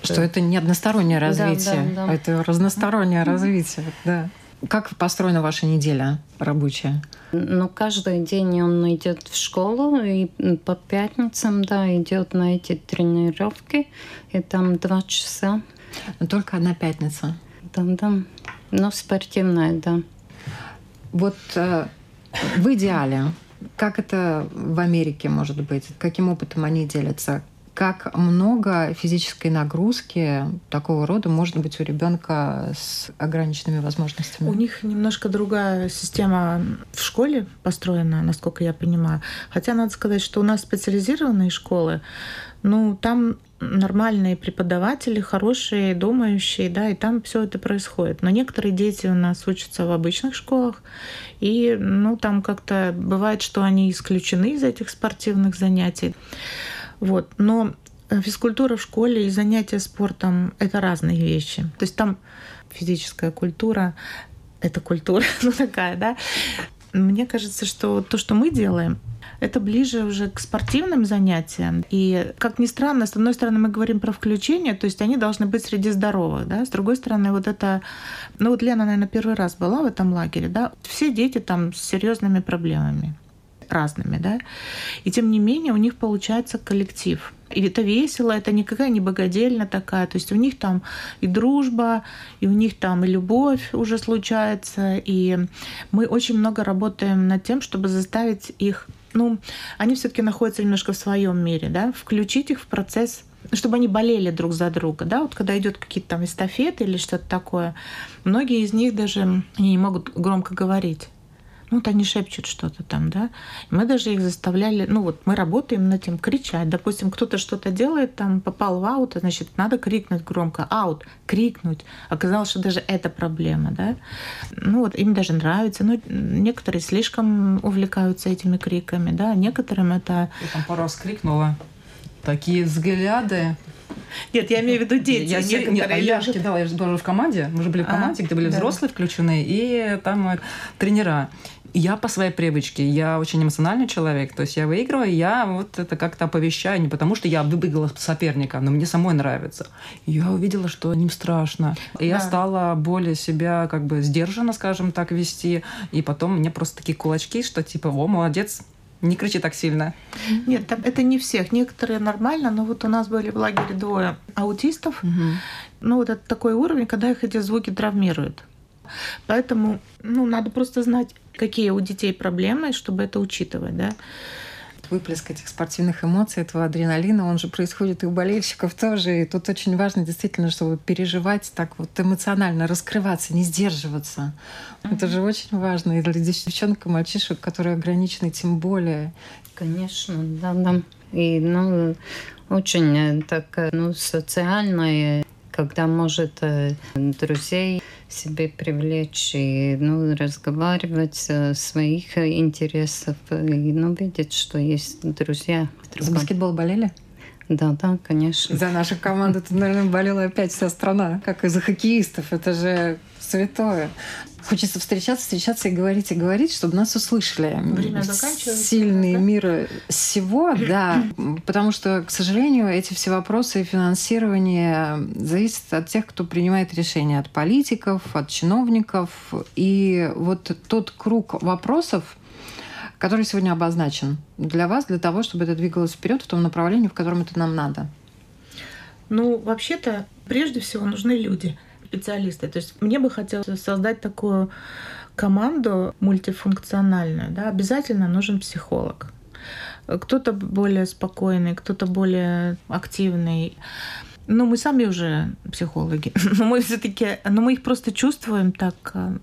Что 0.04 0.21
это 0.21 0.41
не 0.41 0.58
одностороннее 0.58 1.19
развитие, 1.19 1.91
да, 1.95 2.02
да, 2.02 2.08
да. 2.08 2.13
это 2.13 2.43
разностороннее 2.43 3.23
развитие. 3.23 3.86
Да. 4.06 4.30
Как 4.67 4.96
построена 4.98 5.41
ваша 5.43 5.67
неделя 5.67 6.20
рабочая? 6.39 7.04
Ну, 7.32 7.70
каждый 7.70 8.24
день 8.24 8.62
он 8.62 8.96
идет 8.96 9.28
в 9.28 9.36
школу, 9.36 10.02
и 10.02 10.26
по 10.65 10.76
пятницам, 10.76 11.63
да, 11.63 11.96
идет 11.96 12.34
на 12.34 12.56
эти 12.56 12.76
тренировки, 12.76 13.88
и 14.32 14.41
там 14.41 14.78
два 14.78 15.04
часа. 15.04 15.62
Но 16.20 16.26
только 16.26 16.58
одна 16.58 16.74
пятница? 16.74 17.38
Да, 17.76 17.84
да. 17.84 18.13
Ну, 18.72 18.91
спортивная, 18.91 19.74
да. 19.74 20.02
Вот 21.12 21.38
э, 21.56 21.88
в 22.58 22.74
идеале, 22.74 23.26
как 23.76 24.00
это 24.00 24.48
в 24.52 24.80
Америке 24.80 25.30
может 25.30 25.62
быть? 25.62 25.86
Каким 26.00 26.30
опытом 26.30 26.65
они 26.65 26.88
делятся? 26.88 27.43
Как 27.78 28.18
много 28.18 28.96
физической 28.96 29.52
нагрузки 29.52 30.46
такого 30.72 31.06
рода 31.06 31.30
может 31.30 31.58
быть 31.58 31.80
у 31.80 31.84
ребенка 31.84 32.74
с 32.76 33.12
ограниченными 33.20 33.82
возможностями? 33.82 34.50
У 34.50 34.54
них 34.56 34.82
немножко 34.82 35.30
другая 35.30 35.88
система 35.88 36.60
в 36.92 37.00
школе 37.04 37.46
построена, 37.62 38.24
насколько 38.24 38.63
я 38.63 38.74
понимаю. 38.74 39.22
Хотя 39.52 39.76
надо 39.76 39.92
сказать, 39.92 40.24
что 40.24 40.40
у 40.40 40.44
нас 40.44 40.62
специализированные 40.62 41.52
школы, 41.52 42.02
ну, 42.63 42.98
там 43.00 43.38
нормальные 43.60 44.38
преподаватели, 44.38 45.20
хорошие, 45.20 45.94
думающие, 45.94 46.72
да, 46.72 46.90
и 46.90 46.96
там 46.96 47.22
все 47.22 47.44
это 47.44 47.60
происходит. 47.60 48.24
Но 48.24 48.32
некоторые 48.32 48.72
дети 48.72 49.06
у 49.06 49.13
нас 49.13 49.48
учатся 49.48 49.86
в 49.86 49.92
обычных 49.92 50.34
школах, 50.34 50.82
и, 51.40 51.78
ну, 51.80 52.18
там 52.18 52.42
как-то 52.42 52.92
бывает, 52.98 53.44
что 53.44 53.62
они 53.62 53.92
исключены 53.92 54.56
из 54.56 54.63
этих 54.63 54.90
спортивных 54.90 55.56
занятий. 55.56 56.16
Вот. 56.99 57.31
Но 57.38 57.73
э, 58.10 58.21
физкультура 58.21 58.75
в 58.75 58.81
школе 58.81 59.27
и 59.27 59.29
занятия 59.29 59.79
спортом— 59.79 60.53
это 60.60 60.81
разные 60.81 61.19
вещи. 61.19 61.63
То 61.77 61.83
есть 61.83 61.95
там 61.95 62.17
физическая 62.69 63.31
культура— 63.31 63.95
это 64.62 64.81
культура, 64.81 65.23
ну 65.41 65.51
такая, 65.51 65.95
да. 65.95 66.17
Мне 66.93 67.25
кажется, 67.25 67.65
что 67.65 68.01
то, 68.01 68.17
что 68.17 68.33
мы 68.33 68.49
делаем, 68.49 68.97
это 69.39 69.60
ближе 69.60 70.03
уже 70.03 70.29
к 70.29 70.39
спортивным 70.39 71.05
занятиям. 71.05 71.86
И, 71.91 72.33
как 72.39 72.60
ни 72.60 72.65
странно, 72.65 73.05
с 73.05 73.15
одной 73.15 73.33
стороны, 73.33 73.60
мы 73.60 73.69
говорим 73.69 73.99
про 73.99 74.12
включение, 74.12 74.73
то 74.73 74.86
есть 74.86 75.01
они 75.01 75.17
должны 75.17 75.45
быть 75.45 75.63
среди 75.63 75.91
здоровых, 75.91 76.47
да, 76.47 76.65
с 76.65 76.69
другой 76.69 76.95
стороны, 76.95 77.31
вот 77.31 77.47
это... 77.47 77.81
Ну 78.39 78.49
вот 78.49 78.62
Лена, 78.62 78.86
наверное, 78.86 79.07
первый 79.07 79.36
раз 79.36 79.55
была 79.55 79.81
в 79.81 79.86
этом 79.86 80.13
лагере, 80.13 80.47
да, 80.47 80.71
все 80.81 81.12
дети 81.12 81.39
там 81.39 81.73
с 81.73 81.81
серьезными 81.81 82.39
проблемами 82.39 83.15
разными, 83.69 84.17
да, 84.17 84.39
и 85.03 85.12
тем 85.12 85.32
не 85.32 85.39
менее 85.39 85.73
у 85.73 85.77
них 85.77 85.95
получается 85.95 86.58
коллектив. 86.58 87.34
И 87.49 87.62
это 87.62 87.82
весело, 87.82 88.32
это 88.32 88.51
никакая 88.51 88.89
не 88.89 88.99
богадельна 88.99 89.65
такая, 89.65 90.06
то 90.08 90.17
есть 90.17 90.32
у 90.32 90.36
них 90.36 90.60
там 90.60 90.82
и 91.21 91.27
дружба, 91.27 92.03
и 92.41 92.47
у 92.47 92.51
них 92.51 92.77
там 92.77 93.06
и 93.06 93.08
любовь 93.08 93.73
уже 93.73 93.97
случается, 93.97 94.97
и 94.97 95.38
мы 95.91 96.08
очень 96.08 96.38
много 96.38 96.63
работаем 96.63 97.27
над 97.27 97.43
тем, 97.43 97.62
чтобы 97.62 97.88
заставить 97.88 98.51
их 98.60 98.88
ну, 99.13 99.39
они 99.80 99.95
все-таки 99.95 100.21
находятся 100.21 100.62
немножко 100.62 100.91
в 100.91 100.97
своем 100.97 101.39
мире, 101.39 101.69
да, 101.69 101.91
включить 101.91 102.51
их 102.51 102.62
в 102.62 102.67
процесс 102.67 103.23
чтобы 103.53 103.77
они 103.77 103.88
болели 103.88 104.30
друг 104.30 104.53
за 104.53 104.69
друга, 104.69 105.06
да, 105.06 105.21
вот 105.21 105.36
когда 105.36 105.58
идет 105.58 105.77
какие-то 105.77 106.10
там 106.10 106.25
эстафеты 106.25 106.84
или 106.84 106.97
что-то 106.97 107.23
такое, 107.30 107.75
многие 108.23 108.62
из 108.62 108.73
них 108.73 108.95
даже 108.95 109.43
не 109.58 109.77
могут 109.77 110.12
громко 110.13 110.53
говорить, 110.53 111.08
ну, 111.69 111.77
вот 111.77 111.88
они 111.88 112.03
шепчут 112.06 112.45
что-то 112.45 112.84
там, 112.84 113.10
да. 113.10 113.30
Мы 113.69 113.86
даже 113.86 114.13
их 114.13 114.21
заставляли, 114.21 114.86
ну 114.88 115.01
вот 115.01 115.21
мы 115.25 115.36
работаем 115.36 115.89
над 115.89 116.01
этим, 116.01 116.17
кричать. 116.17 116.69
Допустим, 116.69 117.12
кто-то 117.12 117.38
что-то 117.38 117.71
делает, 117.71 118.15
там 118.15 118.39
попал 118.39 118.80
в 118.80 118.86
аут, 118.86 119.17
значит, 119.19 119.49
надо 119.58 119.77
крикнуть 119.77 120.23
громко, 120.23 120.65
аут, 120.69 121.06
крикнуть. 121.25 121.84
Оказалось, 122.10 122.49
что 122.49 122.60
даже 122.60 122.82
это 122.88 123.10
проблема, 123.10 123.71
да. 123.71 123.95
Ну 124.51 124.80
вот 124.80 124.95
им 124.95 125.13
даже 125.13 125.34
нравится, 125.34 125.84
но 125.84 125.97
некоторые 126.08 126.82
слишком 126.82 127.63
увлекаются 127.63 128.30
этими 128.30 128.58
криками, 128.58 129.12
да, 129.12 129.36
некоторым 129.36 129.91
это... 129.91 130.30
Я 130.41 130.47
там 130.53 130.63
пару 130.67 130.84
раз 130.84 130.95
крикнула. 130.95 131.56
Такие 132.23 132.63
взгляды. 132.63 133.58
Нет, 134.34 134.50
я 134.52 134.62
имею 134.62 134.80
в 134.80 134.82
виду 134.84 135.00
дети. 135.00 135.30
Я, 135.30 135.41
некоторые 135.41 135.71
нет, 135.71 135.91
а 135.91 135.97
я 135.97 136.21
же 136.21 136.34
кидала, 136.34 136.58
я 136.58 136.65
же 136.65 136.76
тоже 136.76 136.97
в 136.97 137.04
команде. 137.04 137.50
Мы 137.54 137.63
же 137.63 137.69
были 137.69 137.84
в 137.84 137.88
а, 137.88 137.91
команде, 137.91 138.23
а, 138.23 138.26
где 138.26 138.36
были 138.36 138.50
да. 138.50 138.58
взрослые 138.58 138.89
включены, 138.89 139.43
и 139.47 140.00
там 140.04 140.39
тренера 140.78 141.30
я 141.73 141.97
по 141.97 142.08
своей 142.08 142.32
привычке, 142.32 142.88
я 142.88 143.19
очень 143.19 143.43
эмоциональный 143.43 143.88
человек, 143.88 144.34
то 144.34 144.41
есть 144.41 144.58
я 144.58 144.67
выигрываю, 144.67 145.13
я 145.13 145.45
вот 145.45 145.78
это 145.78 145.95
как-то 145.95 146.26
оповещаю, 146.26 146.82
не 146.82 146.88
потому 146.88 147.15
что 147.15 147.28
я 147.28 147.43
выиграла 147.43 147.91
соперника, 147.95 148.60
но 148.60 148.71
мне 148.71 148.86
самой 148.86 149.13
нравится. 149.13 149.67
И 150.06 150.13
я 150.13 150.32
увидела, 150.32 150.67
что 150.67 150.93
им 150.93 151.10
страшно. 151.10 151.76
И 151.95 152.00
да. 152.00 152.06
я 152.06 152.19
стала 152.19 152.73
более 152.76 153.15
себя 153.15 153.67
как 153.69 153.86
бы 153.86 154.02
сдержанно, 154.02 154.54
скажем 154.54 154.91
так, 154.91 155.12
вести, 155.12 155.63
и 155.91 156.02
потом 156.02 156.38
мне 156.38 156.50
просто 156.50 156.78
такие 156.78 156.95
кулачки, 156.95 157.43
что 157.43 157.62
типа, 157.63 157.89
о, 157.89 158.08
молодец, 158.08 158.62
не 159.01 159.15
кричи 159.15 159.39
так 159.39 159.53
сильно. 159.53 159.93
Нет, 160.47 160.67
там, 160.67 160.81
это 160.83 161.03
не 161.03 161.17
всех. 161.17 161.51
Некоторые 161.51 161.99
нормально, 161.99 162.51
но 162.51 162.65
вот 162.65 162.83
у 162.83 162.88
нас 162.88 163.07
были 163.07 163.29
в 163.29 163.38
лагере 163.38 163.75
двое 163.75 164.17
аутистов. 164.36 165.03
Угу. 165.03 165.23
Ну, 165.81 165.95
вот 165.97 166.10
это 166.10 166.21
такой 166.27 166.53
уровень, 166.53 166.88
когда 166.88 167.12
их 167.12 167.23
эти 167.23 167.39
звуки 167.39 167.69
травмируют. 167.69 168.43
Поэтому 169.27 169.79
ну, 170.01 170.25
надо 170.25 170.49
просто 170.49 170.81
знать, 170.83 171.13
какие 171.36 171.69
у 171.69 171.79
детей 171.79 172.13
проблемы, 172.13 172.73
чтобы 172.73 173.03
это 173.03 173.19
учитывать. 173.19 173.77
Да? 173.77 173.93
Выплеск 174.89 175.32
этих 175.32 175.47
спортивных 175.47 176.04
эмоций, 176.04 176.43
этого 176.43 176.65
адреналина, 176.65 177.26
он 177.28 177.38
же 177.38 177.47
происходит 177.47 178.04
и 178.04 178.06
у 178.06 178.12
болельщиков 178.12 178.73
тоже. 178.73 179.21
И 179.21 179.26
тут 179.26 179.50
очень 179.50 179.76
важно 179.78 180.06
действительно, 180.06 180.50
чтобы 180.50 180.78
переживать 180.78 181.52
так 181.56 181.78
вот 181.78 181.89
эмоционально, 182.00 182.67
раскрываться, 182.67 183.34
не 183.34 183.43
сдерживаться. 183.43 184.34
Mm-hmm. 184.84 184.95
Это 184.95 185.08
же 185.08 185.21
очень 185.21 185.58
важно 185.58 186.00
и 186.00 186.02
для 186.02 186.13
девчонок 186.13 186.86
и 186.86 186.89
мальчишек, 186.89 187.39
которые 187.39 187.76
ограничены, 187.76 188.32
тем 188.32 188.60
более. 188.60 189.13
Конечно, 189.56 190.15
да, 190.17 190.54
да. 190.54 190.82
И 191.12 191.39
ну, 191.39 191.95
очень 192.50 192.97
э, 192.97 193.21
так, 193.23 193.45
э, 193.58 193.69
ну, 193.71 193.93
социальное 193.93 195.23
когда 195.58 195.88
может 195.88 196.38
э, 196.41 196.76
друзей 196.93 197.82
себе 198.10 198.48
привлечь 198.48 199.32
и 199.34 199.76
ну, 199.80 200.15
разговаривать 200.15 201.28
о 201.30 201.54
своих 201.54 202.17
интересах 202.17 203.15
и 203.32 203.36
ну, 203.36 203.93
видеть, 203.93 204.34
что 204.34 204.58
есть 204.58 205.02
друзья. 205.02 205.67
За 206.00 206.12
баскетбол 206.12 206.54
болели? 206.54 206.91
Да, 207.50 207.76
да, 207.82 207.98
конечно. 208.04 208.58
За 208.58 208.70
нашу 208.70 208.96
команду 208.98 209.41
наверное, 209.50 209.89
болела 209.89 210.24
опять 210.24 210.52
вся 210.52 210.70
страна, 210.70 211.22
как 211.24 211.46
и 211.46 211.48
за 211.48 211.62
хоккеистов. 211.62 212.34
Это 212.34 212.54
же 212.54 213.00
святое. 213.30 213.90
Хочется 214.44 214.80
встречаться, 214.80 215.24
встречаться 215.24 215.68
и 215.68 215.72
говорить, 215.72 216.12
и 216.12 216.16
говорить, 216.16 216.54
чтобы 216.54 216.76
нас 216.76 216.96
услышали. 216.96 217.60
Время 217.62 218.02
заканчивается. 218.02 218.63
Сильные 218.63 219.18
да? 219.18 219.20
мира 219.20 219.68
всего, 219.90 220.54
да. 220.56 221.04
Потому 221.46 221.72
что, 221.72 222.04
к 222.04 222.12
сожалению, 222.12 222.70
эти 222.70 222.94
все 222.94 223.12
вопросы 223.12 223.63
финансирования 223.63 225.00
зависят 225.16 225.74
от 225.74 225.88
тех, 225.88 226.06
кто 226.06 226.24
принимает 226.24 226.74
решения, 226.74 227.20
от 227.20 227.30
политиков, 227.30 228.02
от 228.16 228.30
чиновников. 228.30 229.10
И 229.58 230.10
вот 230.16 230.56
тот 230.68 230.92
круг 230.92 231.42
вопросов, 231.44 232.16
который 233.00 233.26
сегодня 233.26 233.52
обозначен 233.52 234.18
для 234.38 234.70
вас, 234.70 234.86
для 234.86 235.00
того, 235.00 235.24
чтобы 235.24 235.44
это 235.44 235.56
двигалось 235.56 235.92
вперед 235.92 236.22
в 236.22 236.28
том 236.28 236.42
направлении, 236.42 236.88
в 236.88 236.94
котором 236.94 237.22
это 237.22 237.38
нам 237.38 237.54
надо? 237.54 237.88
Ну, 239.10 239.38
вообще-то, 239.38 240.06
прежде 240.26 240.60
всего 240.60 240.86
нужны 240.86 241.12
люди, 241.12 241.58
специалисты. 241.88 242.47
То 242.47 242.60
есть 242.60 242.82
мне 242.82 243.00
бы 243.00 243.10
хотелось 243.10 243.62
создать 243.62 244.02
такую 244.02 244.50
команду 245.15 245.95
мультифункциональную. 246.00 247.32
Да? 247.32 247.50
Обязательно 247.50 248.08
нужен 248.08 248.39
психолог. 248.39 249.08
Кто-то 249.88 250.34
более 250.34 250.86
спокойный, 250.86 251.56
кто-то 251.56 251.86
более 251.88 252.58
активный. 252.67 253.58
Ну, 254.28 254.45
мы 254.45 254.58
сами 254.58 254.86
уже 254.86 255.30
психологи, 255.52 256.12
но 256.38 256.45
мы 256.45 256.62
все-таки, 256.62 257.19
но 257.23 257.41
мы 257.41 257.54
их 257.54 257.63
просто 257.63 257.91
чувствуем 257.93 258.52
так, 258.52 258.76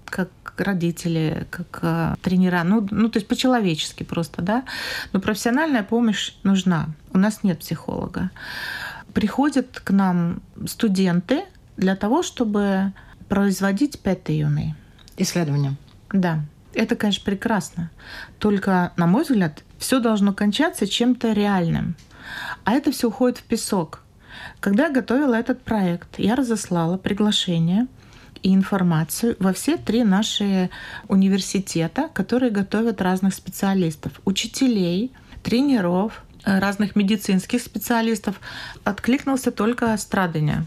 как 0.06 0.30
родители, 0.56 1.46
как 1.50 1.78
э, 1.82 2.14
тренера, 2.22 2.62
ну, 2.64 2.86
ну 2.90 3.08
то 3.08 3.18
есть 3.18 3.28
по-человечески 3.28 4.04
просто, 4.04 4.40
да. 4.42 4.64
Но 5.12 5.20
профессиональная 5.20 5.82
помощь 5.82 6.32
нужна. 6.42 6.88
У 7.12 7.18
нас 7.18 7.42
нет 7.42 7.58
психолога. 7.58 8.30
Приходят 9.12 9.80
к 9.84 9.90
нам 9.90 10.40
студенты 10.66 11.44
для 11.76 11.96
того, 11.96 12.22
чтобы 12.22 12.92
производить 13.28 14.00
пятые 14.00 14.74
Исследования. 15.16 15.74
Да. 16.12 16.40
Это, 16.74 16.96
конечно, 16.96 17.24
прекрасно. 17.24 17.90
Только, 18.38 18.92
на 18.96 19.06
мой 19.06 19.22
взгляд, 19.22 19.62
все 19.78 20.00
должно 20.00 20.32
кончаться 20.32 20.86
чем-то 20.86 21.32
реальным. 21.32 21.94
А 22.64 22.72
это 22.72 22.90
все 22.90 23.08
уходит 23.08 23.38
в 23.38 23.44
песок. 23.44 24.00
Когда 24.60 24.86
я 24.86 24.92
готовила 24.92 25.34
этот 25.34 25.62
проект, 25.62 26.18
я 26.18 26.34
разослала 26.34 26.96
приглашение 26.96 27.86
и 28.42 28.54
информацию 28.54 29.36
во 29.38 29.52
все 29.52 29.76
три 29.76 30.04
наши 30.04 30.70
университета, 31.08 32.08
которые 32.12 32.50
готовят 32.50 33.00
разных 33.00 33.34
специалистов, 33.34 34.20
учителей, 34.24 35.12
тренеров, 35.42 36.22
э, 36.44 36.58
разных 36.58 36.96
медицинских 36.96 37.62
специалистов. 37.62 38.40
Откликнулся 38.84 39.50
только 39.50 39.96
Страдания. 39.96 40.66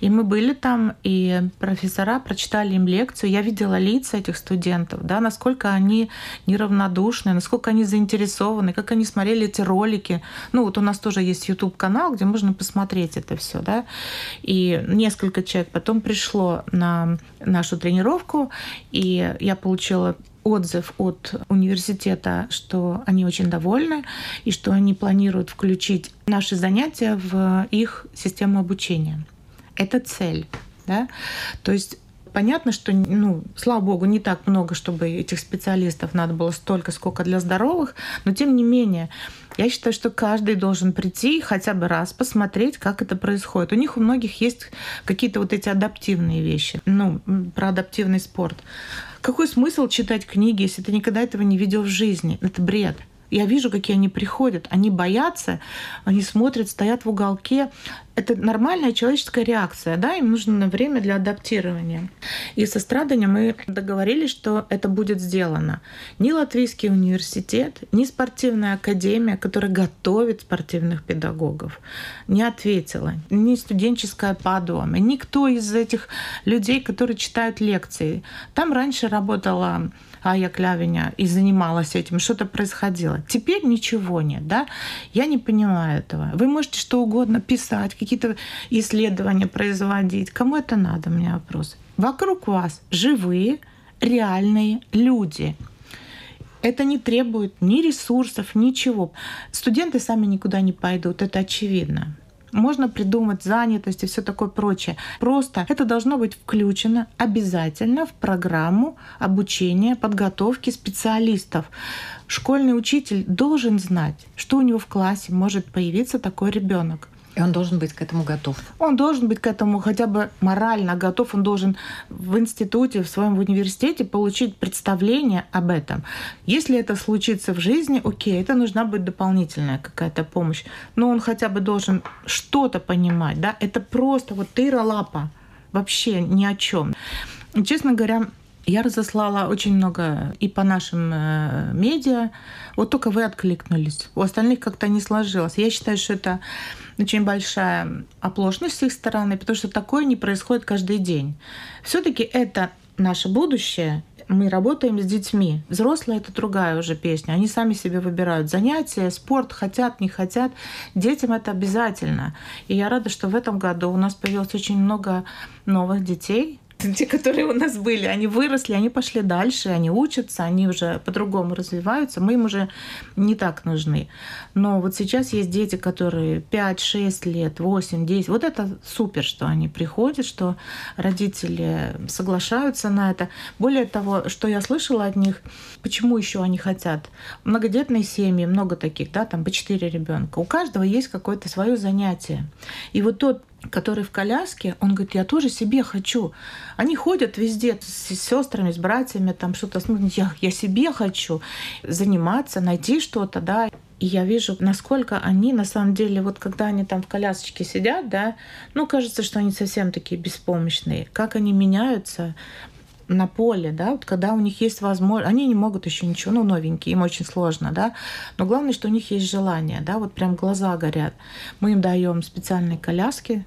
И 0.00 0.10
мы 0.10 0.24
были 0.24 0.52
там, 0.54 0.94
и 1.02 1.42
профессора 1.58 2.20
прочитали 2.20 2.74
им 2.74 2.86
лекцию. 2.86 3.30
Я 3.30 3.42
видела 3.42 3.78
лица 3.78 4.16
этих 4.16 4.36
студентов, 4.36 5.04
да, 5.04 5.20
насколько 5.20 5.72
они 5.72 6.10
неравнодушны, 6.46 7.32
насколько 7.32 7.70
они 7.70 7.84
заинтересованы, 7.84 8.72
как 8.72 8.92
они 8.92 9.04
смотрели 9.04 9.46
эти 9.46 9.60
ролики. 9.60 10.22
Ну, 10.52 10.64
вот 10.64 10.78
у 10.78 10.80
нас 10.80 10.98
тоже 10.98 11.22
есть 11.22 11.48
YouTube-канал, 11.48 12.14
где 12.14 12.24
можно 12.24 12.52
посмотреть 12.52 13.16
это 13.16 13.36
все, 13.36 13.60
да. 13.60 13.84
И 14.42 14.84
несколько 14.88 15.42
человек 15.42 15.70
потом 15.70 16.00
пришло 16.00 16.64
на 16.72 17.18
нашу 17.40 17.78
тренировку, 17.78 18.50
и 18.92 19.34
я 19.40 19.56
получила 19.56 20.16
отзыв 20.44 20.92
от 20.98 21.34
университета, 21.48 22.46
что 22.50 23.02
они 23.06 23.24
очень 23.24 23.46
довольны 23.46 24.04
и 24.44 24.50
что 24.50 24.72
они 24.72 24.94
планируют 24.94 25.50
включить 25.50 26.12
наши 26.26 26.54
занятия 26.54 27.16
в 27.16 27.66
их 27.70 28.06
систему 28.14 28.60
обучения 28.60 29.24
это 29.76 30.00
цель. 30.00 30.46
Да? 30.86 31.08
То 31.62 31.72
есть 31.72 31.98
понятно, 32.34 32.72
что, 32.72 32.92
ну, 32.92 33.42
слава 33.56 33.80
богу, 33.80 34.04
не 34.04 34.18
так 34.18 34.46
много, 34.46 34.74
чтобы 34.74 35.08
этих 35.08 35.38
специалистов 35.38 36.12
надо 36.12 36.34
было 36.34 36.50
столько, 36.50 36.90
сколько 36.90 37.24
для 37.24 37.40
здоровых, 37.40 37.94
но 38.24 38.34
тем 38.34 38.54
не 38.56 38.64
менее, 38.64 39.08
я 39.56 39.70
считаю, 39.70 39.94
что 39.94 40.10
каждый 40.10 40.56
должен 40.56 40.92
прийти 40.92 41.40
хотя 41.40 41.74
бы 41.74 41.86
раз 41.86 42.12
посмотреть, 42.12 42.76
как 42.76 43.00
это 43.00 43.16
происходит. 43.16 43.72
У 43.72 43.76
них 43.76 43.96
у 43.96 44.00
многих 44.00 44.40
есть 44.40 44.70
какие-то 45.04 45.40
вот 45.40 45.52
эти 45.52 45.68
адаптивные 45.68 46.42
вещи, 46.42 46.80
ну, 46.84 47.20
про 47.54 47.68
адаптивный 47.68 48.20
спорт. 48.20 48.56
Какой 49.20 49.48
смысл 49.48 49.88
читать 49.88 50.26
книги, 50.26 50.62
если 50.62 50.82
ты 50.82 50.92
никогда 50.92 51.22
этого 51.22 51.42
не 51.42 51.56
видел 51.56 51.82
в 51.82 51.86
жизни? 51.88 52.38
Это 52.42 52.60
бред. 52.60 52.96
Я 53.30 53.46
вижу, 53.46 53.70
какие 53.70 53.96
они 53.96 54.08
приходят. 54.08 54.66
Они 54.70 54.90
боятся, 54.90 55.60
они 56.04 56.22
смотрят, 56.22 56.68
стоят 56.68 57.04
в 57.04 57.10
уголке. 57.10 57.70
Это 58.16 58.36
нормальная 58.36 58.92
человеческая 58.92 59.44
реакция, 59.44 59.96
да, 59.96 60.14
им 60.14 60.30
нужно 60.30 60.68
время 60.68 61.00
для 61.00 61.16
адаптирования. 61.16 62.08
И 62.54 62.64
со 62.64 62.78
Страдания 62.78 63.26
мы 63.26 63.56
договорились, 63.66 64.30
что 64.30 64.66
это 64.68 64.88
будет 64.88 65.20
сделано. 65.20 65.80
Ни 66.20 66.30
Латвийский 66.30 66.90
университет, 66.90 67.80
ни 67.90 68.04
спортивная 68.04 68.74
академия, 68.74 69.36
которая 69.36 69.72
готовит 69.72 70.42
спортивных 70.42 71.02
педагогов, 71.02 71.80
не 72.28 72.42
ответила. 72.42 73.14
Ни 73.30 73.56
студенческая 73.56 74.34
падуама, 74.34 75.00
никто 75.00 75.48
из 75.48 75.74
этих 75.74 76.08
людей, 76.44 76.80
которые 76.80 77.16
читают 77.16 77.60
лекции. 77.60 78.22
Там 78.54 78.72
раньше 78.72 79.08
работала 79.08 79.90
а 80.24 80.36
я 80.36 80.48
Клявиня 80.48 81.12
и 81.18 81.26
занималась 81.26 81.94
этим, 81.94 82.18
что-то 82.18 82.46
происходило. 82.46 83.22
Теперь 83.28 83.64
ничего 83.64 84.22
нет, 84.22 84.48
да? 84.48 84.66
Я 85.12 85.26
не 85.26 85.36
понимаю 85.36 85.98
этого. 85.98 86.30
Вы 86.34 86.46
можете 86.46 86.80
что 86.80 87.02
угодно 87.02 87.40
писать, 87.40 87.94
какие-то 87.94 88.36
исследования 88.70 89.46
производить. 89.46 90.30
Кому 90.30 90.56
это 90.56 90.76
надо, 90.76 91.10
у 91.10 91.12
меня 91.12 91.34
вопрос. 91.34 91.76
Вокруг 91.98 92.48
вас 92.48 92.80
живые, 92.90 93.58
реальные 94.00 94.80
люди. 94.92 95.56
Это 96.62 96.84
не 96.84 96.98
требует 96.98 97.60
ни 97.60 97.82
ресурсов, 97.82 98.54
ничего. 98.54 99.12
Студенты 99.52 100.00
сами 100.00 100.24
никуда 100.24 100.62
не 100.62 100.72
пойдут, 100.72 101.20
это 101.20 101.40
очевидно. 101.40 102.16
Можно 102.54 102.88
придумать 102.88 103.42
занятость 103.42 104.04
и 104.04 104.06
все 104.06 104.22
такое 104.22 104.48
прочее. 104.48 104.96
Просто 105.18 105.66
это 105.68 105.84
должно 105.84 106.18
быть 106.18 106.34
включено 106.34 107.08
обязательно 107.18 108.06
в 108.06 108.12
программу 108.12 108.96
обучения, 109.18 109.96
подготовки 109.96 110.70
специалистов. 110.70 111.66
Школьный 112.28 112.78
учитель 112.78 113.24
должен 113.26 113.80
знать, 113.80 114.24
что 114.36 114.58
у 114.58 114.62
него 114.62 114.78
в 114.78 114.86
классе 114.86 115.32
может 115.32 115.66
появиться 115.66 116.20
такой 116.20 116.52
ребенок. 116.52 117.08
И 117.36 117.40
он 117.40 117.52
должен 117.52 117.78
быть 117.78 117.92
к 117.92 118.02
этому 118.02 118.22
готов. 118.22 118.56
Он 118.78 118.96
должен 118.96 119.28
быть 119.28 119.40
к 119.40 119.46
этому 119.46 119.80
хотя 119.80 120.06
бы 120.06 120.30
морально 120.40 120.94
готов. 120.94 121.34
Он 121.34 121.42
должен 121.42 121.76
в 122.08 122.38
институте, 122.38 123.02
в 123.02 123.08
своем 123.08 123.38
университете 123.38 124.04
получить 124.04 124.56
представление 124.56 125.44
об 125.50 125.70
этом. 125.70 126.04
Если 126.46 126.78
это 126.78 126.94
случится 126.96 127.52
в 127.52 127.58
жизни, 127.58 128.00
окей, 128.04 128.40
это 128.40 128.54
нужна 128.54 128.84
будет 128.84 129.04
дополнительная 129.04 129.78
какая-то 129.78 130.24
помощь. 130.24 130.64
Но 130.96 131.08
он 131.08 131.20
хотя 131.20 131.48
бы 131.48 131.60
должен 131.60 132.02
что-то 132.26 132.78
понимать. 132.78 133.40
Да? 133.40 133.56
Это 133.60 133.80
просто 133.80 134.34
вот 134.34 134.48
тыра 134.50 134.82
лапа. 134.82 135.30
Вообще 135.72 136.20
ни 136.20 136.44
о 136.44 136.54
чем. 136.54 136.94
Честно 137.64 137.94
говоря, 137.94 138.28
я 138.66 138.82
разослала 138.82 139.48
очень 139.48 139.74
много 139.74 140.34
и 140.40 140.48
по 140.48 140.62
нашим 140.62 141.10
э, 141.12 141.70
медиа. 141.72 142.30
Вот 142.76 142.90
только 142.90 143.10
вы 143.10 143.24
откликнулись. 143.24 144.08
У 144.14 144.20
остальных 144.20 144.60
как-то 144.60 144.88
не 144.88 145.00
сложилось. 145.00 145.58
Я 145.58 145.70
считаю, 145.70 145.96
что 145.96 146.14
это 146.14 146.40
очень 146.98 147.24
большая 147.24 148.04
оплошность 148.20 148.76
с 148.76 148.82
их 148.82 148.92
стороны, 148.92 149.36
потому 149.36 149.56
что 149.56 149.68
такое 149.68 150.04
не 150.04 150.16
происходит 150.16 150.64
каждый 150.64 150.98
день. 150.98 151.34
Все-таки 151.82 152.22
это 152.22 152.70
наше 152.96 153.28
будущее, 153.28 154.02
мы 154.28 154.48
работаем 154.48 154.98
с 155.00 155.04
детьми. 155.04 155.62
Взрослые 155.68 156.20
это 156.20 156.32
другая 156.32 156.78
уже 156.78 156.94
песня. 156.94 157.32
Они 157.32 157.46
сами 157.46 157.74
себе 157.74 158.00
выбирают 158.00 158.50
занятия, 158.50 159.10
спорт, 159.10 159.52
хотят, 159.52 160.00
не 160.00 160.08
хотят. 160.08 160.52
Детям 160.94 161.32
это 161.32 161.50
обязательно. 161.50 162.34
И 162.68 162.76
я 162.76 162.88
рада, 162.88 163.10
что 163.10 163.28
в 163.28 163.34
этом 163.34 163.58
году 163.58 163.90
у 163.90 163.96
нас 163.96 164.14
появилось 164.14 164.54
очень 164.54 164.78
много 164.78 165.24
новых 165.66 166.04
детей, 166.04 166.60
те, 166.92 167.06
которые 167.14 167.46
у 167.46 167.52
нас 167.52 167.76
были, 167.76 168.06
они 168.06 168.26
выросли, 168.26 168.74
они 168.74 168.90
пошли 168.90 169.22
дальше, 169.22 169.68
они 169.68 169.90
учатся, 169.90 170.44
они 170.44 170.68
уже 170.68 171.00
по-другому 171.04 171.54
развиваются, 171.54 172.20
мы 172.20 172.34
им 172.34 172.44
уже 172.44 172.68
не 173.16 173.34
так 173.34 173.64
нужны. 173.64 174.08
Но 174.54 174.80
вот 174.80 174.94
сейчас 174.94 175.32
есть 175.32 175.50
дети, 175.50 175.76
которые 175.76 176.40
5, 176.40 176.80
6 176.80 177.26
лет, 177.26 177.60
8, 177.60 178.06
10. 178.06 178.28
Вот 178.28 178.44
это 178.44 178.78
супер, 178.84 179.24
что 179.24 179.46
они 179.46 179.68
приходят, 179.68 180.26
что 180.26 180.56
родители 180.96 181.96
соглашаются 182.08 182.90
на 182.90 183.10
это. 183.10 183.28
Более 183.58 183.86
того, 183.86 184.28
что 184.28 184.48
я 184.48 184.60
слышала 184.60 185.06
от 185.06 185.16
них, 185.16 185.42
почему 185.82 186.18
еще 186.18 186.42
они 186.42 186.58
хотят. 186.58 187.08
Многодетные 187.44 188.02
семьи, 188.02 188.46
много 188.46 188.76
таких, 188.76 189.12
да, 189.12 189.24
там 189.24 189.44
по 189.44 189.50
4 189.50 189.88
ребенка. 189.88 190.38
У 190.38 190.44
каждого 190.44 190.82
есть 190.82 191.08
какое-то 191.08 191.48
свое 191.48 191.76
занятие. 191.76 192.46
И 192.92 193.02
вот 193.02 193.18
тот 193.18 193.42
который 193.70 194.04
в 194.04 194.10
коляске, 194.10 194.76
он 194.80 194.94
говорит, 194.94 195.14
я 195.14 195.24
тоже 195.24 195.48
себе 195.48 195.82
хочу. 195.82 196.32
Они 196.76 196.96
ходят 196.96 197.38
везде 197.38 197.78
с 197.80 198.14
сестрами, 198.14 198.72
с 198.72 198.78
братьями, 198.78 199.32
там 199.32 199.54
что-то 199.54 199.80
смотрят. 199.80 200.12
Я, 200.12 200.32
я 200.40 200.50
себе 200.50 200.92
хочу 200.92 201.40
заниматься, 201.82 202.60
найти 202.60 203.00
что-то, 203.00 203.40
да. 203.40 203.70
И 204.00 204.06
я 204.06 204.24
вижу, 204.24 204.56
насколько 204.60 205.18
они 205.18 205.52
на 205.52 205.64
самом 205.64 205.94
деле, 205.94 206.20
вот 206.20 206.38
когда 206.38 206.66
они 206.66 206.84
там 206.84 207.02
в 207.02 207.06
колясочке 207.06 207.64
сидят, 207.64 208.08
да, 208.08 208.36
ну, 208.74 208.86
кажется, 208.86 209.22
что 209.22 209.38
они 209.38 209.50
совсем 209.50 209.92
такие 209.92 210.20
беспомощные. 210.20 211.08
Как 211.12 211.36
они 211.36 211.52
меняются 211.52 212.34
на 213.08 213.26
поле, 213.26 213.70
да, 213.70 213.90
вот 213.92 214.04
когда 214.04 214.32
у 214.32 214.40
них 214.40 214.60
есть 214.60 214.80
возможность, 214.80 215.30
они 215.30 215.46
не 215.46 215.54
могут 215.54 215.86
еще 215.86 216.06
ничего, 216.06 216.32
ну, 216.32 216.44
новенькие, 216.44 216.94
им 216.94 217.02
очень 217.02 217.26
сложно, 217.26 217.70
да, 217.72 217.94
но 218.38 218.46
главное, 218.46 218.72
что 218.72 218.88
у 218.88 218.90
них 218.90 219.10
есть 219.10 219.30
желание, 219.30 219.80
да, 219.80 219.98
вот 219.98 220.12
прям 220.14 220.34
глаза 220.34 220.76
горят. 220.76 221.14
Мы 221.60 221.72
им 221.72 221.80
даем 221.80 222.22
специальные 222.22 222.78
коляски, 222.78 223.44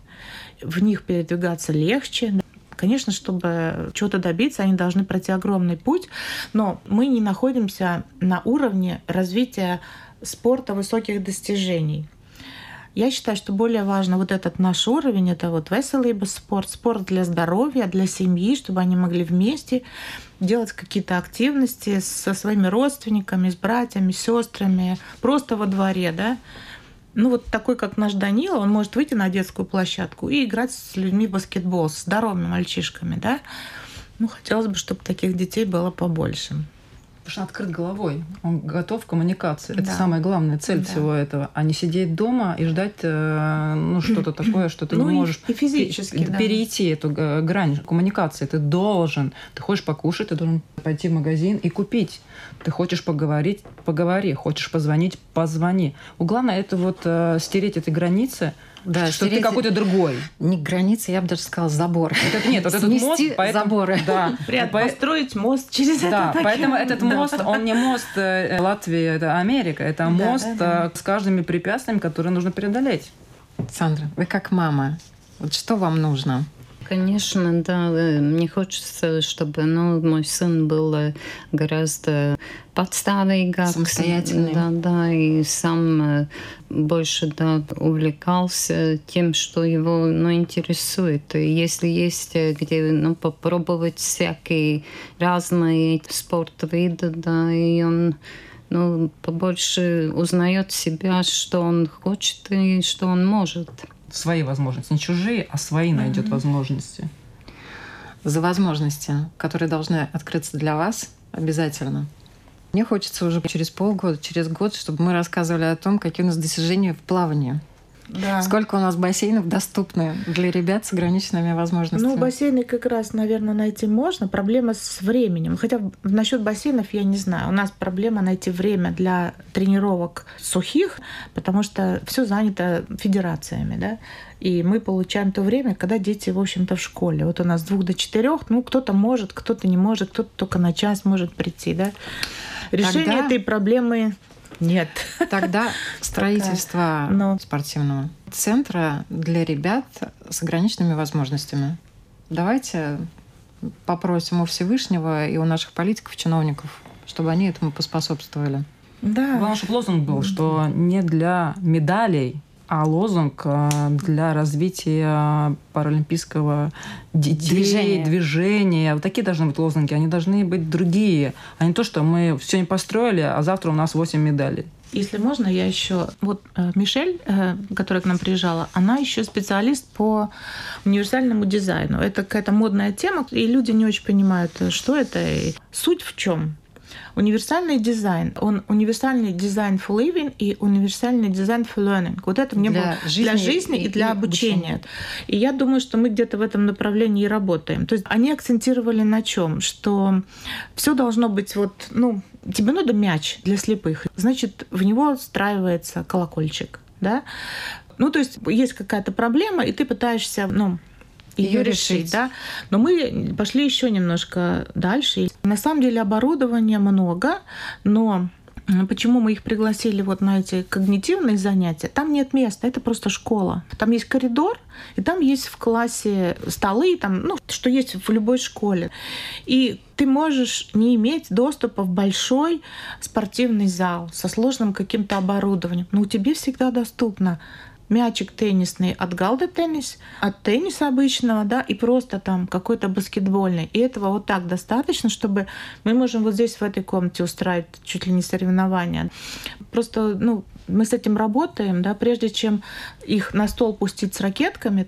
в 0.62 0.82
них 0.82 1.04
передвигаться 1.04 1.74
легче. 1.74 2.34
Конечно, 2.76 3.12
чтобы 3.12 3.92
чего-то 3.94 4.20
добиться, 4.20 4.64
они 4.64 4.74
должны 4.74 5.04
пройти 5.04 5.32
огромный 5.32 5.78
путь, 5.78 6.10
но 6.54 6.80
мы 6.88 7.08
не 7.08 7.22
находимся 7.22 8.04
на 8.20 8.42
уровне 8.46 9.02
развития 9.08 9.82
спорта 10.22 10.74
высоких 10.74 11.24
достижений. 11.24 12.06
Я 12.98 13.12
считаю, 13.12 13.38
что 13.38 13.54
более 13.54 13.84
важно 13.84 14.18
вот 14.18 14.32
этот 14.32 14.58
наш 14.58 14.88
уровень, 14.88 15.30
это 15.30 15.52
вот 15.52 15.70
веселый 15.70 16.20
спорт, 16.26 16.68
спорт 16.68 17.04
для 17.04 17.26
здоровья, 17.26 17.86
для 17.86 18.08
семьи, 18.08 18.56
чтобы 18.56 18.82
они 18.82 18.96
могли 18.96 19.24
вместе 19.24 19.84
делать 20.40 20.72
какие-то 20.72 21.20
активности 21.20 22.00
со 22.00 22.34
своими 22.34 22.66
родственниками, 22.66 23.52
с 23.52 23.56
братьями, 23.56 24.12
сестрами, 24.12 24.98
просто 25.22 25.56
во 25.56 25.68
дворе, 25.68 26.12
да. 26.12 26.38
Ну 27.18 27.32
вот 27.32 27.46
такой, 27.46 27.76
как 27.76 27.98
наш 27.98 28.14
Данила, 28.14 28.58
он 28.58 28.70
может 28.70 28.96
выйти 28.96 29.16
на 29.16 29.28
детскую 29.28 29.66
площадку 29.66 30.30
и 30.30 30.46
играть 30.46 30.72
с 30.72 30.96
людьми 30.96 31.26
в 31.26 31.32
баскетбол, 31.32 31.90
с 31.90 32.04
здоровыми 32.04 32.46
мальчишками, 32.46 33.16
да. 33.16 33.40
Ну, 34.20 34.28
хотелось 34.28 34.68
бы, 34.68 34.76
чтобы 34.76 35.02
таких 35.04 35.36
детей 35.36 35.66
было 35.66 35.90
побольше. 35.90 36.64
Потому 37.28 37.32
что 37.34 37.42
он 37.42 37.48
открыт 37.48 37.72
головой, 37.72 38.24
он 38.42 38.60
готов 38.60 39.06
к 39.06 39.10
коммуникации. 39.10 39.74
Да. 39.74 39.82
Это 39.82 39.92
самая 39.92 40.22
главная 40.22 40.58
цель 40.60 40.80
да. 40.80 40.86
всего 40.86 41.12
этого, 41.12 41.50
а 41.54 41.64
не 41.64 41.74
сидеть 41.74 42.16
дома 42.16 42.56
и 42.58 42.64
ждать 42.64 43.00
э, 43.02 43.74
ну, 43.76 44.00
что-то 44.00 44.32
такое, 44.44 44.70
что 44.70 44.88
ты 44.88 44.96
ну, 44.96 45.10
не 45.10 45.16
можешь 45.16 45.42
и 45.46 45.52
физически, 45.52 46.26
да. 46.26 46.38
перейти 46.38 46.86
эту 46.88 47.10
грань 47.10 47.80
коммуникации. 47.86 48.46
Ты 48.46 48.60
должен, 48.60 49.34
ты 49.56 49.62
хочешь 49.62 49.84
покушать, 49.84 50.30
ты 50.30 50.36
должен 50.36 50.62
пойти 50.82 51.10
в 51.10 51.12
магазин 51.12 51.58
и 51.58 51.68
купить. 51.68 52.22
Ты 52.64 52.72
хочешь 52.72 53.04
поговорить, 53.04 53.62
поговори. 53.84 54.34
Хочешь 54.34 54.72
позвонить, 54.72 55.20
позвони. 55.34 55.96
Главное 56.20 56.58
это 56.58 56.78
вот 56.78 57.00
э, 57.04 57.40
стереть 57.42 57.76
эти 57.76 57.90
границы, 57.90 58.54
да, 58.88 59.12
что 59.12 59.30
ты 59.30 59.42
какой-то 59.42 59.72
другой. 59.72 60.18
Не 60.40 60.58
границы, 60.58 61.12
я 61.12 61.22
бы 61.22 61.28
даже 61.28 61.42
сказала 61.42 61.70
забор. 61.70 62.14
Вот 62.24 62.36
это, 62.42 62.48
нет, 62.48 62.64
вот 62.64 62.74
этот 62.74 62.90
мост, 62.90 63.22
поэтому, 63.36 63.64
заборы. 63.64 64.00
Да, 64.08 64.38
построить 64.72 65.36
мост 65.36 65.70
через 65.72 66.00
да, 66.00 66.32
это. 66.32 66.44
Поэтому 66.44 66.76
этот 66.76 67.02
мост, 67.02 67.36
он 67.46 67.66
не 67.66 67.74
мост 67.74 68.08
э, 68.16 68.58
Латвии, 68.60 69.04
это 69.04 69.38
Америка, 69.38 69.84
это 69.84 70.10
мост 70.10 70.48
э, 70.60 70.90
с 70.94 71.02
каждыми 71.02 71.42
препятствиями, 71.42 72.00
которые 72.00 72.32
нужно 72.32 72.52
преодолеть. 72.52 73.12
Сандра, 73.72 74.08
вы 74.16 74.26
как 74.26 74.52
мама, 74.52 74.98
вот 75.40 75.54
что 75.54 75.76
вам 75.76 76.02
нужно? 76.02 76.46
Конечно, 76.88 77.62
да. 77.64 77.90
Мне 77.90 78.48
хочется, 78.48 79.22
чтобы 79.22 79.64
ну, 79.64 80.02
мой 80.02 80.24
сын 80.24 80.68
был 80.68 80.96
гораздо 81.52 82.38
подставīgāks. 82.74 83.74
Самостоятельный. 83.74 84.54
Да, 84.54 84.70
да, 84.72 85.12
и 85.12 85.44
сам 85.44 86.28
больше 86.70 87.28
да, 87.28 87.62
увлекался 87.78 89.00
тем, 89.08 89.34
что 89.34 89.64
его 89.64 90.06
ну, 90.06 90.32
интересует. 90.34 91.36
И 91.36 91.54
если 91.54 91.88
есть 91.88 92.36
где 92.36 92.92
ну, 92.92 93.16
попробовать 93.16 94.00
всякие 94.00 94.84
разные 95.20 96.02
спортвиды, 96.08 97.10
да, 97.10 97.52
и 97.52 97.82
он 97.82 98.16
ну, 98.70 99.10
побольше 99.22 100.12
узнает 100.14 100.72
себя, 100.72 101.24
что 101.24 101.62
он 101.62 101.88
хочет 101.88 102.50
и 102.50 102.82
что 102.82 103.08
он 103.08 103.26
может 103.26 103.70
свои 104.12 104.44
возможности, 104.44 104.94
не 104.94 105.00
чужие, 105.00 105.48
а 105.50 105.58
свои 105.58 105.94
найдет 105.94 106.26
mm-hmm. 106.26 106.32
возможности. 106.32 107.10
За 108.24 108.42
возможности, 108.42 109.14
которые 109.38 109.70
должны 109.70 110.10
открыться 110.14 110.58
для 110.58 110.76
вас 110.76 111.10
обязательно. 111.32 112.08
Мне 112.74 112.84
хочется 112.84 113.26
уже 113.26 113.42
через 113.48 113.70
полгода, 113.70 114.18
через 114.18 114.50
год, 114.50 114.76
чтобы 114.76 115.04
мы 115.04 115.14
рассказывали 115.14 115.64
о 115.64 115.76
том, 115.76 116.00
какие 116.00 116.24
у 116.24 116.28
нас 116.28 116.38
достижения 116.38 116.94
в 116.94 116.98
плавании. 116.98 117.60
Да. 118.10 118.42
Сколько 118.42 118.76
у 118.76 118.80
нас 118.80 118.96
бассейнов 118.96 119.48
доступны 119.48 120.16
для 120.28 120.50
ребят 120.50 120.86
с 120.86 120.94
ограниченными 120.94 121.54
возможностями? 121.54 122.10
Ну, 122.10 122.18
бассейны 122.18 122.64
как 122.64 122.86
раз, 122.86 123.14
наверное, 123.14 123.54
найти 123.54 123.86
можно. 123.86 124.28
Проблема 124.28 124.74
с 124.74 125.02
временем. 125.02 125.58
Хотя 125.58 125.80
насчет 126.04 126.42
бассейнов 126.42 126.94
я 126.94 127.04
не 127.04 127.18
знаю. 127.18 127.50
У 127.50 127.52
нас 127.52 127.72
проблема 127.72 128.22
найти 128.22 128.50
время 128.50 128.92
для 128.92 129.34
тренировок 129.54 130.26
сухих, 130.40 131.00
потому 131.34 131.64
что 131.64 132.02
все 132.06 132.26
занято 132.26 132.86
федерациями, 132.98 133.76
да. 133.78 133.98
И 134.40 134.64
мы 134.64 134.80
получаем 134.80 135.32
то 135.32 135.42
время, 135.42 135.76
когда 135.76 135.98
дети, 135.98 136.30
в 136.30 136.40
общем-то, 136.40 136.76
в 136.76 136.82
школе. 136.82 137.26
Вот 137.26 137.40
у 137.40 137.44
нас 137.44 137.62
с 137.62 137.64
двух 137.64 137.84
до 137.84 137.94
четырех, 137.94 138.50
ну, 138.50 138.62
кто-то 138.62 138.94
может, 138.94 139.34
кто-то 139.34 139.68
не 139.68 139.78
может, 139.78 140.12
кто-то 140.12 140.30
только 140.36 140.60
на 140.60 140.74
час 140.74 141.06
может 141.06 141.34
прийти, 141.34 141.74
да. 141.74 141.92
Решение 142.72 143.06
Тогда... 143.06 143.26
этой 143.26 143.40
проблемы 143.40 144.16
нет. 144.60 144.90
Тогда 145.30 145.72
строительство 146.02 147.08
Но... 147.10 147.38
спортивного 147.40 148.10
центра 148.32 149.06
для 149.10 149.46
ребят 149.46 149.86
с 150.30 150.42
ограниченными 150.44 150.94
возможностями. 150.94 151.78
Давайте 152.30 152.98
попросим 153.86 154.42
у 154.42 154.46
Всевышнего 154.46 155.28
и 155.28 155.38
у 155.38 155.46
наших 155.46 155.72
политиков, 155.72 156.16
чиновников, 156.16 156.82
чтобы 157.06 157.32
они 157.32 157.48
этому 157.48 157.72
поспособствовали. 157.72 158.64
Да. 159.02 159.38
Главное, 159.38 159.56
чтобы 159.56 159.74
лозунг 159.74 160.06
был, 160.06 160.24
что 160.24 160.68
не 160.68 161.02
для 161.02 161.54
медалей 161.58 162.42
а 162.68 162.86
лозунг 162.86 163.42
э, 163.46 163.70
для 163.92 164.34
развития 164.34 165.56
паралимпийского 165.74 166.72
движения. 167.14 168.04
движения. 168.04 168.94
Вот 168.94 169.04
такие 169.04 169.24
должны 169.24 169.48
быть 169.48 169.58
лозунги. 169.58 169.94
Они 169.94 170.08
должны 170.08 170.46
быть 170.46 170.70
другие, 170.70 171.34
а 171.58 171.66
не 171.66 171.74
то, 171.74 171.84
что 171.84 172.04
мы 172.04 172.38
все 172.38 172.60
не 172.60 172.66
построили, 172.66 173.22
а 173.22 173.42
завтра 173.42 173.72
у 173.72 173.74
нас 173.74 173.96
8 173.96 174.20
медалей. 174.20 174.66
Если 174.94 175.18
можно, 175.18 175.48
я 175.48 175.66
еще... 175.66 176.08
Вот 176.22 176.42
э, 176.56 176.72
Мишель, 176.76 177.20
э, 177.26 177.56
которая 177.76 178.02
к 178.02 178.06
нам 178.06 178.18
приезжала, 178.18 178.70
она 178.74 178.98
еще 178.98 179.24
специалист 179.24 179.86
по 179.86 180.30
универсальному 180.86 181.46
дизайну. 181.46 182.00
Это 182.00 182.24
какая-то 182.24 182.52
модная 182.52 182.92
тема, 182.94 183.26
и 183.32 183.48
люди 183.48 183.72
не 183.72 183.86
очень 183.86 184.06
понимают, 184.06 184.52
что 184.70 184.96
это 184.96 185.20
и 185.22 185.54
суть 185.72 186.02
в 186.02 186.16
чем. 186.16 186.56
Универсальный 187.16 187.80
дизайн. 187.80 188.34
Он 188.40 188.64
универсальный 188.68 189.32
дизайн 189.32 189.76
for 189.76 189.98
living 189.98 190.34
и 190.38 190.56
универсальный 190.60 191.30
дизайн 191.30 191.64
for 191.64 191.84
learning. 191.84 192.20
Вот 192.26 192.40
это 192.40 192.58
мне 192.58 192.70
для 192.70 192.82
было 192.82 192.98
жизни 193.06 193.24
для 193.24 193.38
жизни 193.38 193.80
и, 193.80 193.86
и 193.86 193.90
для 193.90 194.12
обучения. 194.12 194.76
обучения. 194.76 194.82
И 195.28 195.38
я 195.38 195.52
думаю, 195.52 195.80
что 195.80 195.98
мы 195.98 196.10
где-то 196.10 196.38
в 196.38 196.42
этом 196.42 196.66
направлении 196.66 197.26
и 197.26 197.28
работаем. 197.28 197.86
То 197.86 197.94
есть 197.96 198.06
они 198.08 198.32
акцентировали 198.32 199.02
на 199.02 199.22
чем? 199.22 199.62
Что 199.62 200.22
все 200.76 200.94
должно 200.94 201.30
быть 201.30 201.56
вот, 201.56 201.88
ну, 201.92 202.22
тебе 202.54 202.72
надо 202.72 202.94
мяч 202.94 203.40
для 203.44 203.58
слепых. 203.58 204.08
Значит, 204.16 204.68
в 204.72 204.84
него 204.84 205.16
встраивается 205.16 206.04
колокольчик. 206.04 206.80
Да? 207.02 207.24
Ну, 207.98 208.10
то 208.12 208.20
есть 208.20 208.40
есть 208.48 208.74
какая-то 208.74 209.12
проблема, 209.12 209.64
и 209.64 209.72
ты 209.72 209.86
пытаешься, 209.86 210.48
ну, 210.48 210.78
ее 211.38 211.64
решить, 211.64 211.90
решить, 211.90 212.12
да. 212.12 212.32
Но 212.70 212.78
мы 212.78 213.34
пошли 213.38 213.66
еще 213.66 213.90
немножко 213.90 214.68
дальше. 214.76 215.30
На 215.44 215.58
самом 215.58 215.82
деле 215.82 216.02
оборудования 216.02 216.80
много, 216.80 217.40
но 217.84 218.30
Почему 218.90 219.22
мы 219.22 219.32
их 219.32 219.44
пригласили 219.44 220.02
вот 220.02 220.20
на 220.20 220.40
эти 220.40 220.62
когнитивные 220.62 221.38
занятия? 221.38 221.88
Там 221.88 222.12
нет 222.12 222.34
места, 222.34 222.68
это 222.68 222.82
просто 222.82 223.10
школа. 223.10 223.64
Там 223.78 223.92
есть 223.92 224.06
коридор, 224.06 224.60
и 224.98 225.02
там 225.02 225.22
есть 225.22 225.48
в 225.48 225.56
классе 225.56 226.36
столы, 226.48 226.98
там, 226.98 227.22
ну, 227.22 227.38
что 227.48 227.70
есть 227.70 227.96
в 227.96 228.12
любой 228.12 228.38
школе. 228.38 228.92
И 229.46 229.80
ты 229.96 230.06
можешь 230.06 230.70
не 230.74 230.96
иметь 230.96 231.28
доступа 231.30 231.84
в 231.84 231.90
большой 231.90 232.62
спортивный 233.00 233.68
зал 233.68 234.10
со 234.12 234.28
сложным 234.28 234.74
каким-то 234.74 235.18
оборудованием, 235.18 235.88
но 235.94 236.02
у 236.02 236.06
тебя 236.06 236.34
всегда 236.34 236.70
доступно 236.70 237.40
мячик 237.90 238.32
теннисный 238.32 238.94
от 238.94 239.14
галда 239.14 239.48
теннис, 239.48 239.98
от 240.20 240.42
тенниса 240.44 240.88
обычного, 240.88 241.46
да, 241.46 241.62
и 241.62 241.74
просто 241.74 242.20
там 242.20 242.48
какой-то 242.48 242.88
баскетбольный. 242.90 243.70
И 243.74 243.80
этого 243.80 244.10
вот 244.10 244.26
так 244.26 244.48
достаточно, 244.48 245.10
чтобы 245.10 245.48
мы 245.84 245.94
можем 245.94 246.24
вот 246.24 246.34
здесь 246.34 246.56
в 246.56 246.62
этой 246.62 246.84
комнате 246.84 247.24
устраивать 247.24 247.68
чуть 247.84 248.06
ли 248.06 248.14
не 248.14 248.22
соревнования. 248.22 249.10
Просто, 249.72 250.16
ну, 250.20 250.44
мы 250.68 250.86
с 250.86 250.94
этим 250.94 251.18
работаем, 251.18 251.82
да, 251.82 251.94
прежде 251.94 252.30
чем 252.30 252.62
их 253.06 253.34
на 253.34 253.48
стол 253.48 253.74
пустить 253.74 254.14
с 254.14 254.22
ракетками, 254.22 254.88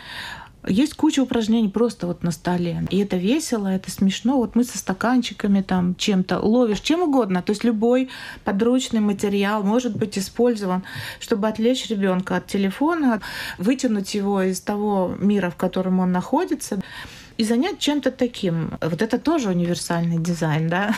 Есть 0.68 0.94
куча 0.96 1.22
упражнений 1.22 1.70
просто 1.70 2.06
вот 2.06 2.22
на 2.24 2.32
столе. 2.32 2.86
И 2.90 2.98
это 3.00 3.16
весело, 3.16 3.68
это 3.68 3.90
смешно. 3.90 4.38
Вот 4.38 4.56
мы 4.56 4.64
со 4.64 4.78
стаканчиками 4.78 5.62
там 5.62 5.96
чем-то 5.96 6.40
ловишь, 6.40 6.82
чем 6.82 7.02
угодно. 7.02 7.42
То 7.42 7.52
есть 7.52 7.64
любой 7.64 8.10
подручный 8.44 9.00
материал 9.00 9.64
может 9.64 9.96
быть 9.96 10.18
использован, 10.18 10.84
чтобы 11.20 11.48
отвлечь 11.48 11.88
ребенка 11.88 12.38
от 12.38 12.48
телефона, 12.48 13.22
вытянуть 13.58 14.14
его 14.16 14.42
из 14.42 14.60
того 14.60 15.16
мира, 15.18 15.50
в 15.50 15.56
котором 15.56 16.00
он 16.00 16.12
находится, 16.12 16.80
и 17.38 17.46
занять 17.46 17.80
чем-то 17.80 18.12
таким. 18.12 18.72
Вот 18.82 19.02
это 19.02 19.18
тоже 19.18 19.50
универсальный 19.50 20.18
дизайн, 20.18 20.68
да? 20.68 20.94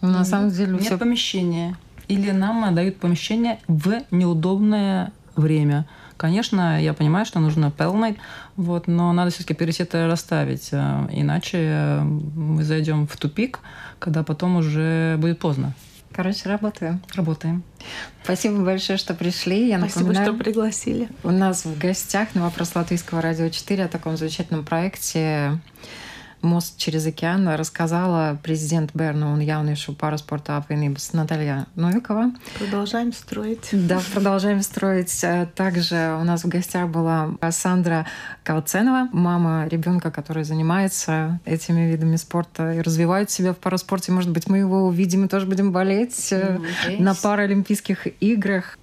На 0.00 0.24
самом 0.24 0.50
деле 0.50 0.72
Нет 0.72 0.82
все 0.82 0.98
помещения. 0.98 1.76
Или 2.08 2.30
нам 2.30 2.74
дают 2.74 2.96
помещение 2.96 3.60
в 3.68 4.00
неудобное 4.10 5.12
время. 5.34 5.86
Конечно, 6.16 6.82
я 6.82 6.94
понимаю, 6.94 7.26
что 7.26 7.40
нужно 7.40 7.72
pelnite, 7.76 8.16
вот, 8.56 8.86
но 8.86 9.12
надо 9.12 9.30
все-таки 9.30 9.54
приоритеты 9.54 10.06
расставить, 10.06 10.70
э, 10.72 11.08
иначе 11.10 11.58
э, 11.60 12.00
мы 12.02 12.64
зайдем 12.64 13.06
в 13.06 13.16
тупик, 13.16 13.60
когда 13.98 14.22
потом 14.22 14.56
уже 14.56 15.16
будет 15.18 15.38
поздно. 15.38 15.74
Короче, 16.12 16.48
работаем. 16.48 17.02
Работаем. 17.14 17.62
Спасибо 18.24 18.64
большое, 18.64 18.96
что 18.96 19.12
пришли. 19.12 19.68
Я 19.68 19.78
Спасибо, 19.78 20.00
напоминаю, 20.00 20.32
что 20.32 20.44
пригласили. 20.44 21.08
у 21.22 21.30
нас 21.30 21.66
в 21.66 21.78
гостях 21.78 22.34
на 22.34 22.44
вопрос 22.44 22.74
Латвийского 22.74 23.20
радио 23.20 23.50
4 23.50 23.84
о 23.84 23.88
таком 23.88 24.16
замечательном 24.16 24.64
проекте 24.64 25.60
«Мост 26.46 26.78
через 26.78 27.06
океан» 27.06 27.48
рассказала 27.48 28.38
президент 28.42 28.90
Берна 28.94 29.34
un 29.34 29.40
jauniešu 29.42 29.94
parasporta 29.98 30.56
apvienības 30.56 31.12
Наталья 31.12 31.66
Новикова. 31.74 32.32
Продолжаем 32.58 33.12
строить. 33.12 33.68
Да, 33.72 34.00
продолжаем 34.14 34.62
строить. 34.62 35.24
Э, 35.24 35.46
Также 35.54 36.16
у 36.20 36.24
нас 36.24 36.44
в 36.44 36.48
гостях 36.48 36.88
была 36.88 37.30
Сандра 37.50 38.06
Калценова, 38.44 39.08
мама 39.12 39.66
ребенка, 39.68 40.10
который 40.10 40.44
занимается 40.44 41.40
этими 41.44 41.90
видами 41.90 42.16
спорта 42.16 42.72
и 42.74 42.80
развивает 42.80 43.30
себя 43.30 43.52
в 43.52 43.58
параспорте. 43.58 44.12
Может 44.12 44.30
быть, 44.30 44.48
мы 44.48 44.58
его 44.58 44.86
увидим 44.86 45.24
и 45.24 45.28
тоже 45.28 45.46
будем 45.46 45.72
болеть 45.72 46.32
э, 46.32 46.58
на 46.98 47.14
Паралимпийских 47.14 48.06
играх. 48.20 48.78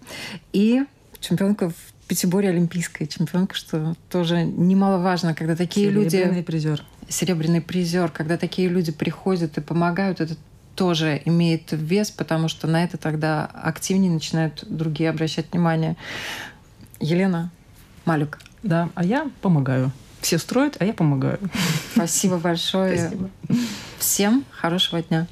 И 0.52 0.84
чемпионка 1.20 1.70
в 1.70 1.94
пятиборе 2.08 2.50
олимпийская 2.50 3.08
чемпионка, 3.08 3.56
что 3.56 3.96
тоже 4.10 4.44
немаловажно, 4.44 5.34
когда 5.34 5.56
такие 5.56 5.90
люди 5.90 6.10
Серебряный 6.10 6.44
призер. 6.44 6.84
Серебряный 7.14 7.62
призер, 7.62 8.10
когда 8.10 8.38
такие 8.38 8.68
люди 8.68 8.92
приходят 8.92 9.58
и 9.58 9.62
помогают, 9.62 10.20
это 10.22 10.36
тоже 10.76 11.22
имеет 11.26 11.72
вес, 11.72 12.10
потому 12.12 12.48
что 12.48 12.68
на 12.68 12.84
это 12.84 12.98
тогда 12.98 13.46
активнее 13.46 14.12
начинают 14.12 14.64
другие 14.68 15.10
обращать 15.10 15.52
внимание. 15.52 15.96
Елена 17.00 17.52
Малюк, 18.06 18.40
Да, 18.64 18.90
а 18.96 19.04
я 19.06 19.30
помогаю. 19.42 19.92
Все 20.22 20.38
строят, 20.38 20.78
а 20.80 20.86
я 20.86 20.94
помогаю. 20.94 21.40
спасибо 21.94 22.38
большое. 22.38 22.98
Спасибо. 22.98 23.30
Всем 24.00 24.46
хорошего 24.52 25.02
дня. 25.04 25.28